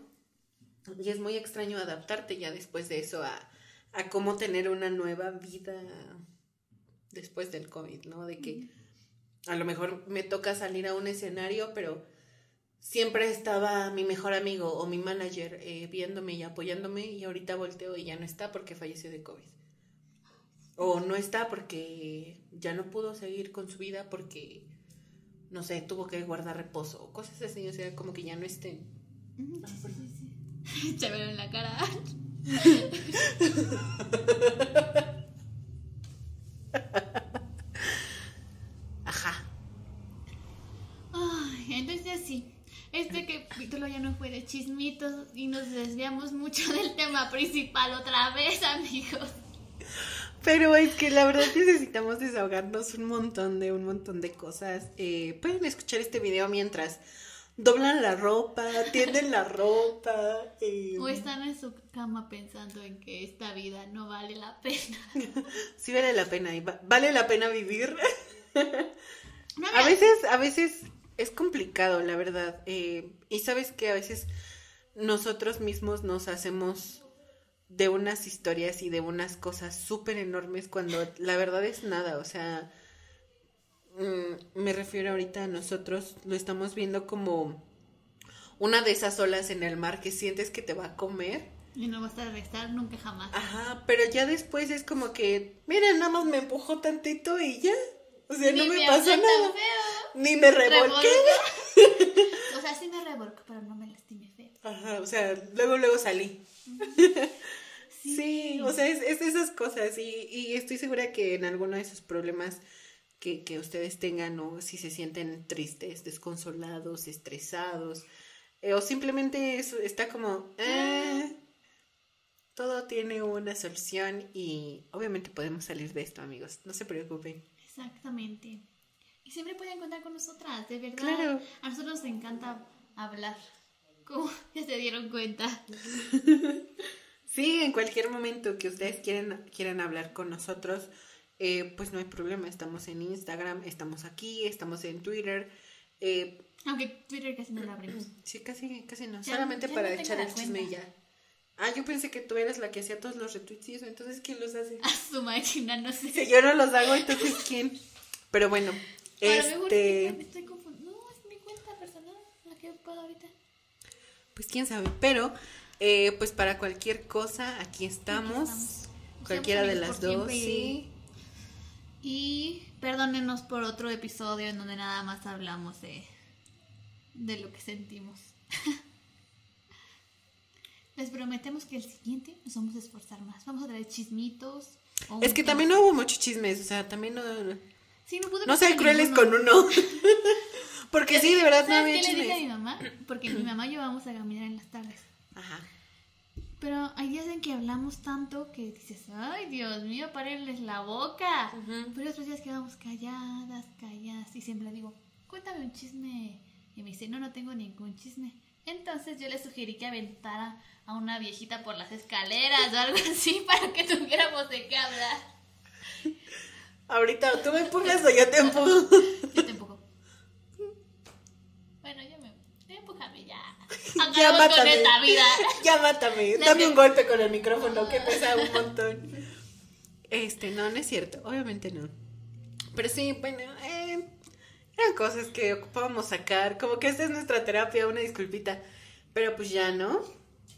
y 0.99 1.09
es 1.09 1.18
muy 1.18 1.37
extraño 1.37 1.79
adaptarte 1.79 2.37
ya 2.38 2.51
después 2.51 2.88
de 2.88 2.99
eso 3.01 3.22
a, 3.22 3.51
a 3.92 4.09
cómo 4.09 4.37
tener 4.37 4.68
una 4.68 4.90
nueva 4.90 5.31
vida 5.31 5.75
después 7.12 7.51
del 7.51 7.68
COVID, 7.68 8.05
¿no? 8.07 8.27
De 8.27 8.38
que 8.38 8.68
a 9.46 9.57
lo 9.57 9.64
mejor 9.64 10.07
me 10.07 10.22
toca 10.22 10.55
salir 10.55 10.87
a 10.87 10.94
un 10.94 11.07
escenario, 11.07 11.72
pero 11.75 12.07
siempre 12.81 13.31
estaba 13.31 13.90
mi 13.90 14.05
mejor 14.05 14.35
amigo 14.35 14.72
o 14.75 14.87
mi 14.87 14.99
manager 14.99 15.59
eh, 15.62 15.88
viéndome 15.90 16.35
y 16.35 16.42
apoyándome 16.42 17.07
y 17.07 17.25
ahorita 17.25 17.57
volteo 17.57 17.96
y 17.96 18.05
ya 18.05 18.16
no 18.16 18.25
está 18.25 18.53
porque 18.53 18.75
falleció 18.77 19.11
de 19.11 19.22
COVID. 19.22 19.49
O 20.76 21.00
no 21.00 21.14
está 21.16 21.48
porque 21.48 22.40
ya 22.52 22.74
no 22.74 22.90
pudo 22.90 23.14
seguir 23.14 23.52
con 23.52 23.68
su 23.68 23.78
vida 23.78 24.08
porque, 24.10 24.66
no 25.50 25.62
sé, 25.62 25.80
tuvo 25.82 26.06
que 26.06 26.22
guardar 26.22 26.56
reposo 26.56 27.02
o 27.04 27.12
cosas 27.12 27.40
así, 27.42 27.66
o 27.68 27.72
sea, 27.72 27.94
como 27.96 28.12
que 28.12 28.22
ya 28.24 28.36
no 28.36 28.44
estén. 28.46 28.86
Ujú, 29.38 29.62
Sí, 29.66 29.74
sí, 29.82 29.88
sí, 29.94 30.96
sí. 30.98 31.06
En 31.06 31.36
la 31.36 31.50
cara. 31.50 31.76
Ajá. 39.04 39.32
Ay, 41.12 41.66
entonces 41.74 42.20
sí. 42.26 42.52
Este 42.92 43.46
capítulo 43.48 43.86
ya 43.88 43.98
no 43.98 44.14
fue 44.14 44.30
de 44.30 44.44
chismitos 44.44 45.28
y 45.34 45.48
nos 45.48 45.70
desviamos 45.70 46.32
mucho 46.32 46.72
del 46.72 46.94
tema 46.96 47.30
principal 47.30 47.92
otra 47.92 48.30
vez, 48.30 48.62
amigos. 48.62 49.28
Pero 50.46 50.74
es 50.76 50.94
que 50.94 51.11
la 51.11 51.26
verdad 51.26 51.44
necesitamos 51.54 52.18
desahogarnos 52.20 52.94
un 52.94 53.04
montón 53.04 53.61
de 53.61 53.72
un 53.72 53.85
montón 53.85 54.20
de 54.22 54.32
cosas. 54.32 54.88
Eh, 54.96 55.38
pueden 55.42 55.64
escuchar 55.66 56.00
este 56.00 56.20
video 56.20 56.48
mientras 56.48 57.00
doblan 57.59 58.00
la 58.00 58.14
ropa, 58.14 58.64
tienden 58.92 59.30
la 59.32 59.44
ropa. 59.44 60.14
eh, 60.61 60.96
O 61.00 61.09
están 61.09 61.42
en 61.42 61.59
su 61.61 61.74
cama 61.92 62.28
pensando 62.28 62.82
en 62.82 63.00
que 63.00 63.24
esta 63.24 63.52
vida 63.54 63.87
no 63.88 64.09
vale 64.09 64.37
la 64.37 64.61
pena. 64.62 64.98
Sí 65.76 65.92
vale 65.92 66.12
la 66.14 66.24
pena, 66.26 66.54
y 66.54 66.61
va- 66.61 66.80
vale 66.85 67.12
la 67.12 67.26
pena 67.26 67.48
vivir. 67.48 67.94
No, 69.59 69.66
A 69.74 69.85
veces, 69.87 70.22
a 70.30 70.37
veces 70.37 70.82
es 71.16 71.30
complicado, 71.30 72.02
la 72.02 72.14
verdad. 72.16 72.61
eh, 72.66 73.11
y 73.30 73.38
sabes 73.40 73.72
que 73.72 73.90
a 73.90 73.94
veces 73.94 74.26
nosotros 74.94 75.61
mismos 75.61 76.02
nos 76.04 76.28
hacemos 76.28 77.02
de 77.68 77.88
unas 77.88 78.26
historias 78.26 78.83
y 78.83 78.90
de 78.90 79.00
unas 79.00 79.37
cosas 79.37 79.76
súper 79.76 80.18
enormes 80.18 80.68
cuando 80.68 81.07
la 81.18 81.37
verdad 81.37 81.64
es 81.64 81.83
nada. 81.83 82.18
O 82.18 82.24
sea, 82.24 82.72
mm, 83.98 84.61
me 84.61 84.72
refiero 84.72 85.11
ahorita 85.11 85.44
a 85.44 85.48
nosotros, 85.48 86.16
lo 86.24 86.35
estamos 86.37 86.74
viendo 86.74 87.07
como 87.07 87.64
una 88.59 88.83
de 88.83 88.92
esas 88.92 89.18
olas 89.20 89.50
en 89.50 89.62
el 89.62 89.76
mar 89.76 90.00
que 90.00 90.11
sientes 90.11 90.50
que 90.50 90.62
te 90.62 90.74
va 90.74 90.87
a 90.87 90.96
comer. 90.96 91.50
Y 91.74 91.88
no 91.88 92.00
vas 92.00 92.16
a 92.18 92.24
regresar 92.24 92.70
nunca 92.70 92.96
jamás. 92.96 93.31
Ajá, 93.35 93.85
pero 93.87 94.02
ya 94.11 94.24
después 94.24 94.70
es 94.70 94.83
como 94.83 95.12
que, 95.12 95.61
mira, 95.66 95.92
nada 95.92 96.09
más 96.11 96.24
me 96.24 96.38
empujó 96.38 96.81
tantito 96.81 97.38
y 97.38 97.61
ya. 97.61 97.74
O 98.29 98.35
sea, 98.35 98.50
no 98.52 98.64
me 98.64 98.79
me 98.79 98.87
pasó 98.87 99.11
nada. 99.11 99.52
feo. 99.52 100.12
Ni 100.14 100.37
me 100.37 100.50
revolqué. 100.50 101.09
O 102.57 102.61
sea, 102.62 102.74
sí 102.74 102.88
me 102.88 103.05
revolco, 103.05 103.42
pero 103.46 103.61
no 103.61 103.74
me 103.76 103.87
lastimé 103.87 104.33
feo. 104.35 104.48
Ajá, 104.62 105.00
o 105.00 105.07
sea, 105.07 105.35
luego, 105.55 105.76
luego 105.76 105.98
salí. 105.98 106.42
Sí, 108.02 108.61
o 108.62 108.72
sea, 108.72 108.87
es, 108.87 109.02
es 109.02 109.20
esas 109.20 109.50
cosas 109.50 109.98
y, 109.98 110.29
y 110.31 110.55
estoy 110.55 110.79
segura 110.79 111.11
que 111.11 111.35
en 111.35 111.44
alguno 111.44 111.74
de 111.74 111.83
esos 111.83 112.00
problemas 112.00 112.61
que, 113.18 113.42
que 113.42 113.59
ustedes 113.59 113.98
tengan 113.98 114.38
o 114.38 114.61
si 114.61 114.76
se 114.76 114.90
sienten 114.90 115.44
tristes, 115.48 116.05
desconsolados, 116.05 117.09
estresados 117.09 118.05
eh, 118.62 118.74
o 118.74 118.81
simplemente 118.81 119.59
eso 119.59 119.79
está 119.79 120.09
como, 120.09 120.55
eh, 120.59 121.37
todo 122.55 122.87
tiene 122.87 123.22
una 123.22 123.55
solución 123.55 124.29
y 124.33 124.87
obviamente 124.92 125.31
podemos 125.31 125.64
salir 125.64 125.92
de 125.92 126.02
esto, 126.02 126.22
amigos, 126.22 126.61
no 126.64 126.72
se 126.72 126.85
preocupen. 126.85 127.44
Exactamente. 127.64 128.62
Y 129.24 129.31
siempre 129.31 129.55
pueden 129.55 129.79
contar 129.79 130.02
con 130.02 130.14
nosotras, 130.14 130.68
de 130.68 130.79
verdad. 130.79 130.96
Claro. 130.96 131.40
A 131.62 131.68
nosotros 131.68 131.96
nos 131.96 132.05
encanta 132.05 132.66
hablar. 132.96 133.37
Como 134.07 134.31
ya 134.55 134.64
se 134.64 134.77
dieron 134.79 135.09
cuenta. 135.11 135.47
Sí, 137.29 137.61
en 137.62 137.73
cualquier 137.73 138.09
momento 138.09 138.57
que 138.57 138.69
ustedes 138.69 139.01
quieren, 139.01 139.45
quieran 139.55 139.83
hablar 139.83 140.14
con 140.14 140.31
nosotros, 140.31 140.85
eh, 141.38 141.64
pues 141.77 141.92
no 141.92 141.99
hay 141.99 142.07
problema. 142.07 142.49
Estamos 142.49 142.88
en 142.88 143.03
Instagram, 143.03 143.62
estamos 143.64 144.05
aquí, 144.07 144.47
estamos 144.47 144.85
en 144.85 145.03
Twitter. 145.03 145.51
Eh, 146.01 146.38
Aunque 146.64 146.87
Twitter 146.87 147.37
casi 147.37 147.53
no 147.53 147.62
lo 147.62 147.73
abrimos. 147.73 148.07
sí, 148.25 148.40
casi, 148.40 148.85
casi 148.88 149.07
no. 149.09 149.21
Ya- 149.21 149.35
Solamente 149.35 149.69
ya 149.69 149.75
para 149.75 149.95
no 149.95 150.01
echar 150.01 150.19
el 150.19 150.33
chisme 150.33 150.62
y 150.62 150.71
ya. 150.71 150.95
Ah, 151.59 151.71
yo 151.77 151.85
pensé 151.85 152.11
que 152.11 152.21
tú 152.21 152.38
eras 152.38 152.57
la 152.57 152.71
que 152.71 152.81
hacía 152.81 153.01
todos 153.01 153.16
los 153.16 153.35
retweets 153.35 153.69
y 153.69 153.75
eso. 153.75 153.85
Entonces, 153.85 154.23
¿quién 154.23 154.40
los 154.40 154.55
hace? 154.55 154.79
A 154.83 154.88
su 154.88 155.23
máquina, 155.23 155.77
no 155.77 155.92
sé. 155.92 156.11
Si 156.12 156.27
yo 156.31 156.40
no 156.40 156.55
los 156.55 156.73
hago, 156.73 156.95
entonces, 156.95 157.35
¿quién? 157.47 157.79
Pero 158.31 158.49
bueno, 158.49 158.73
mejor 159.21 159.64
este... 159.66 160.14
me 160.16 160.23
estoy 160.23 160.45
confundiendo. 160.45 160.92
No, 160.92 160.99
es 161.11 161.29
mi 161.29 161.37
cuenta 161.37 161.79
personal, 161.79 162.16
la 162.47 162.57
que 162.57 162.71
puedo 162.73 162.99
ahorita. 163.01 163.27
Pues 164.37 164.46
quién 164.49 164.66
sabe. 164.66 164.88
Pero, 165.01 165.33
eh, 165.81 166.12
pues 166.18 166.31
para 166.31 166.59
cualquier 166.59 167.07
cosa, 167.09 167.59
aquí 167.61 167.87
estamos. 167.87 168.51
estamos. 168.51 168.83
Cualquiera 169.27 169.62
de 169.62 169.75
las 169.77 169.99
dos, 170.01 170.31
sí. 170.31 170.87
Y 172.03 172.62
perdónenos 172.81 173.40
por 173.40 173.62
otro 173.64 173.88
episodio 173.90 174.46
en 174.46 174.59
donde 174.59 174.77
nada 174.77 175.03
más 175.03 175.25
hablamos 175.27 175.81
de, 175.81 176.05
de 177.14 177.38
lo 177.38 177.51
que 177.51 177.61
sentimos. 177.62 178.20
Les 180.96 181.09
prometemos 181.11 181.64
que 181.64 181.77
el 181.77 181.83
siguiente 181.83 182.37
nos 182.44 182.55
vamos 182.55 182.77
a 182.77 182.79
esforzar 182.79 183.20
más. 183.22 183.44
Vamos 183.46 183.64
a 183.64 183.68
traer 183.68 183.88
chismitos. 183.88 184.68
Es 185.22 185.33
que 185.33 185.42
también 185.44 185.70
no 185.70 185.81
hubo 185.81 185.94
muchos 185.94 186.18
chismes, 186.20 186.61
o 186.61 186.64
sea, 186.64 186.87
también 186.88 187.14
no... 187.14 187.22
Sí, 188.07 188.20
no, 188.20 188.29
pude 188.29 188.40
No 188.40 188.46
pensar 188.53 188.68
sean 188.68 188.79
crueles 188.79 189.09
ninguno. 189.11 189.31
con 189.31 189.40
uno. 189.40 189.66
Porque 190.90 191.20
sí, 191.20 191.35
de 191.35 191.42
verdad 191.42 191.62
no 191.62 191.75
¿Sabes 191.75 191.96
había 191.96 192.01
qué 192.01 192.16
le 192.16 192.22
dije 192.22 192.35
a 192.35 192.38
mi 192.38 192.46
mamá? 192.46 192.79
Porque 193.07 193.31
mi 193.31 193.42
mamá 193.42 193.66
y 193.66 193.75
yo 193.75 193.81
vamos 193.81 194.07
a 194.07 194.12
caminar 194.12 194.44
en 194.44 194.57
las 194.57 194.66
tardes. 194.66 195.01
Ajá. 195.35 195.61
Pero 196.59 196.90
hay 196.96 197.09
días 197.09 197.27
en 197.27 197.40
que 197.40 197.53
hablamos 197.53 197.99
tanto 198.03 198.51
que 198.51 198.72
dices, 198.72 199.05
ay 199.14 199.46
Dios 199.46 199.83
mío, 199.83 200.11
párenles 200.12 200.61
la 200.61 200.81
boca. 200.81 201.53
Ujú. 201.53 201.92
Pero 201.94 202.11
otros 202.11 202.27
días 202.27 202.40
quedamos 202.40 202.77
calladas, 202.77 203.66
calladas. 203.79 204.35
Y 204.35 204.40
siempre 204.40 204.70
digo, 204.72 204.94
cuéntame 205.27 205.64
un 205.64 205.72
chisme. 205.72 206.40
Y 206.75 206.83
me 206.83 206.90
dice, 206.90 207.09
no, 207.09 207.18
no 207.18 207.33
tengo 207.33 207.55
ningún 207.55 207.94
chisme. 207.96 208.33
Entonces 208.64 209.20
yo 209.20 209.29
le 209.29 209.42
sugerí 209.42 209.77
que 209.77 209.87
aventara 209.87 210.61
a 210.87 210.94
una 210.94 211.18
viejita 211.18 211.62
por 211.62 211.77
las 211.77 211.92
escaleras 211.92 212.72
o 212.72 212.79
algo 212.79 212.99
así 213.12 213.44
para 213.46 213.72
que 213.72 213.85
tuviéramos 213.85 214.49
de 214.49 214.66
qué 214.68 214.77
hablar. 214.77 215.37
Ahorita 216.88 217.42
tú 217.42 217.53
me 217.53 217.61
empujas 217.61 218.05
o. 218.05 218.11
Yo 218.11 218.31
te 218.31 218.38
empujo. 218.38 219.77
Bueno, 221.83 222.03
yo 222.03 222.18
me... 222.18 222.35
Empújame 222.75 223.25
ya. 223.25 223.40
Ya 224.16 224.33
mátame. 224.33 224.74
esta 224.74 225.00
vida. 225.00 225.22
Ya 225.64 225.76
mátame. 225.83 226.37
Dame 226.38 226.66
un 226.66 226.74
golpe 226.74 227.07
con 227.07 227.20
el 227.20 227.31
micrófono 227.31 227.88
que 227.88 228.00
pesa 228.00 228.37
un 228.37 228.52
montón. 228.52 229.26
Este, 230.11 230.50
no, 230.50 230.70
no 230.70 230.76
es 230.76 230.87
cierto. 230.87 231.20
Obviamente 231.24 231.70
no. 231.70 231.88
Pero 232.74 232.88
sí, 232.88 233.12
bueno, 233.20 233.38
eh, 233.64 234.05
eran 234.76 234.94
cosas 234.96 235.26
que 235.29 235.55
ocupábamos 235.55 236.07
sacar. 236.09 236.59
Como 236.59 236.79
que 236.79 236.88
esta 236.88 237.05
es 237.05 237.11
nuestra 237.11 237.44
terapia, 237.44 237.87
una 237.87 238.00
disculpita. 238.00 238.61
Pero 239.12 239.35
pues 239.37 239.50
ya, 239.50 239.70
¿no? 239.72 240.00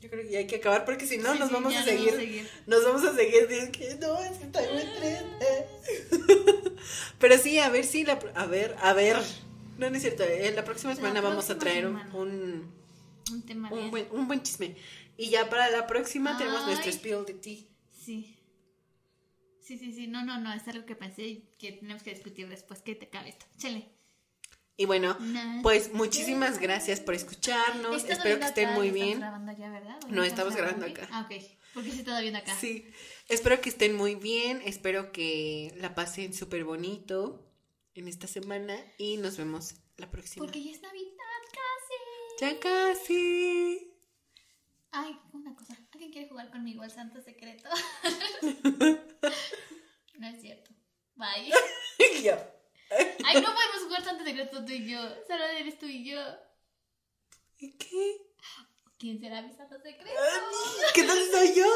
Yo 0.01 0.11
creo 0.11 0.23
que 0.25 0.31
ya 0.31 0.39
hay 0.39 0.47
que 0.47 0.57
acabar 0.57 0.85
porque 0.85 1.07
si 1.07 1.19
no 1.19 1.33
Sí, 1.33 1.39
nos 1.41 1.49
sí, 1.49 1.55
vamos 1.55 1.75
a 1.75 1.83
seguir. 1.83 2.49
Nos 2.67 2.85
vamos 2.85 3.05
a 3.05 3.15
seguir. 3.17 3.47
Es 3.51 3.71
que 3.71 3.95
no, 3.97 4.19
es 4.21 4.37
que 4.39 4.45
estoy 4.45 4.65
muy 4.73 4.83
triste. 4.83 5.67
Pero 7.19 7.39
sí, 7.39 7.59
a 7.59 7.69
ver 7.69 7.85
si 7.85 8.05
la. 8.05 8.19
pro- 8.19 8.33
A 8.35 8.47
ver, 8.47 8.77
a 8.81 8.93
ver. 8.93 9.17
No, 9.79 9.89
no 9.91 9.97
es 9.97 10.03
cierto. 10.03 10.23
En 10.25 10.55
la 10.57 10.65
próxima 10.65 10.91
La 10.91 10.97
semana 10.97 11.21
vamos 11.21 11.51
a 11.51 11.59
traer 11.59 11.85
semana. 11.85 12.11
un 12.15 12.73
Un 13.33 13.43
tema 13.43 13.69
un 13.71 13.79
bien. 13.79 13.91
buen, 13.91 14.09
un 14.13 14.27
buen 14.29 14.43
chisme. 14.43 14.77
Y 15.17 15.31
ya 15.31 15.49
para 15.51 15.71
la 15.71 15.87
próxima 15.87 16.37
tenemos 16.39 16.65
nuestro 16.67 16.91
spill 16.93 17.25
de 17.27 17.35
tea. 17.35 17.59
Sí. 18.05 18.35
Sí, 19.61 19.77
sí, 19.79 19.93
sí. 19.93 20.07
No, 20.07 20.25
no, 20.25 20.41
no. 20.41 20.53
Es 20.53 20.67
algo 20.69 20.87
que 20.87 20.95
pensé 20.97 21.43
que 21.59 21.73
tenemos 21.73 22.03
que 22.03 22.11
discutir 22.15 22.49
después 22.49 22.81
que 22.81 22.95
te 22.95 23.07
acabe 23.07 23.31
esto. 23.31 23.47
Chale. 23.59 23.89
Y 24.81 24.85
bueno, 24.87 25.19
pues 25.63 25.93
muchísimas 25.93 26.61
gracias 26.61 27.01
por 27.01 27.15
escucharnos. 27.15 27.97
¿Está 27.97 28.13
Espero 28.13 28.39
que 28.39 28.45
viendo 28.45 28.47
estén 28.47 28.75
muy 28.75 28.87
¿Ya 28.87 28.93
estamos 28.93 29.07
bien. 29.09 29.19
grabando 29.21 29.53
ya, 29.59 29.71
¿verdad? 29.71 29.99
¿O 30.05 30.09
No, 30.09 30.23
estamos 30.23 30.55
grabando 30.55 30.87
aquí? 30.87 30.95
acá. 30.95 31.09
Ah, 31.11 31.29
ok. 31.29 31.43
Porque 31.75 31.91
sí, 31.91 32.03
todavía 32.05 32.39
acá. 32.39 32.57
Sí. 32.59 32.87
Espero 33.29 33.61
que 33.61 33.71
estén 33.71 33.97
muy 33.97 34.15
bien. 34.15 34.63
Espero 34.65 35.11
que 35.11 35.75
la 35.79 35.97
pasen 35.97 36.33
súper 36.33 36.63
bonito 36.65 37.45
en 37.95 38.07
esta 38.07 38.29
semana. 38.29 38.77
Y 38.99 39.17
nos 39.17 39.37
vemos 39.37 39.75
la 39.97 40.09
próxima. 40.13 40.45
Porque 40.47 40.63
ya 40.63 40.71
es 40.71 40.81
Navidad. 40.81 41.08
Ya 42.41 42.59
casi. 42.61 43.93
Ay, 44.93 45.19
una 45.33 45.55
cosa. 45.57 45.77
¿Alguien 45.93 46.13
quiere 46.13 46.29
jugar 46.29 46.51
conmigo 46.51 46.85
al 46.85 46.91
santo 46.91 47.21
secreto? 47.21 47.69
no 50.19 50.29
es 50.29 50.41
cierto. 50.41 50.71
Bye. 51.17 51.53
Ya. 52.23 52.53
Ay, 53.25 53.41
no 53.41 53.55
podemos 53.55 53.83
jugar 53.85 54.03
tanto 54.03 54.25
secreto 54.25 54.65
tú 54.65 54.73
y 54.73 54.89
yo. 54.89 55.01
Solo 55.27 55.45
eres 55.45 55.79
tú 55.79 55.87
y 55.87 56.05
yo. 56.05 56.21
¿Y 57.59 57.77
qué? 57.77 58.23
¿Quién 58.99 59.21
será 59.21 59.43
mi 59.43 59.53
santo 59.53 59.77
secreto? 59.81 60.19
¿Qué 60.95 61.05
tal 61.05 61.19
soy 61.31 61.55
yo? 61.55 61.67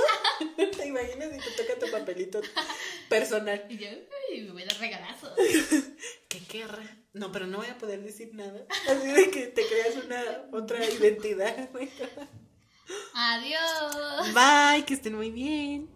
¿Te 0.77 0.87
imaginas 0.87 1.31
si 1.33 1.38
te 1.38 1.51
toca 1.62 1.79
tu 1.79 1.88
papelito 1.92 2.40
personal? 3.09 3.64
Y 3.68 3.79
yo, 3.79 3.88
ay, 4.31 4.42
me 4.42 4.53
voy 4.53 4.62
a 4.62 4.66
dar 4.66 4.79
regalazos. 4.79 5.33
¿Qué 6.29 6.40
querrá? 6.46 7.02
No, 7.14 7.31
pero 7.31 7.46
no 7.46 7.59
voy 7.59 7.66
a 7.66 7.77
poder 7.77 8.03
decir 8.03 8.35
nada. 8.35 8.66
Así 8.88 9.09
de 9.09 9.31
que 9.31 9.46
te 9.48 9.66
creas 9.66 10.05
una 10.05 10.22
otra 10.53 10.85
identidad. 10.85 11.68
Adiós. 13.14 14.35
Bye, 14.35 14.85
que 14.85 14.94
estén 14.94 15.14
muy 15.14 15.31
bien. 15.31 15.88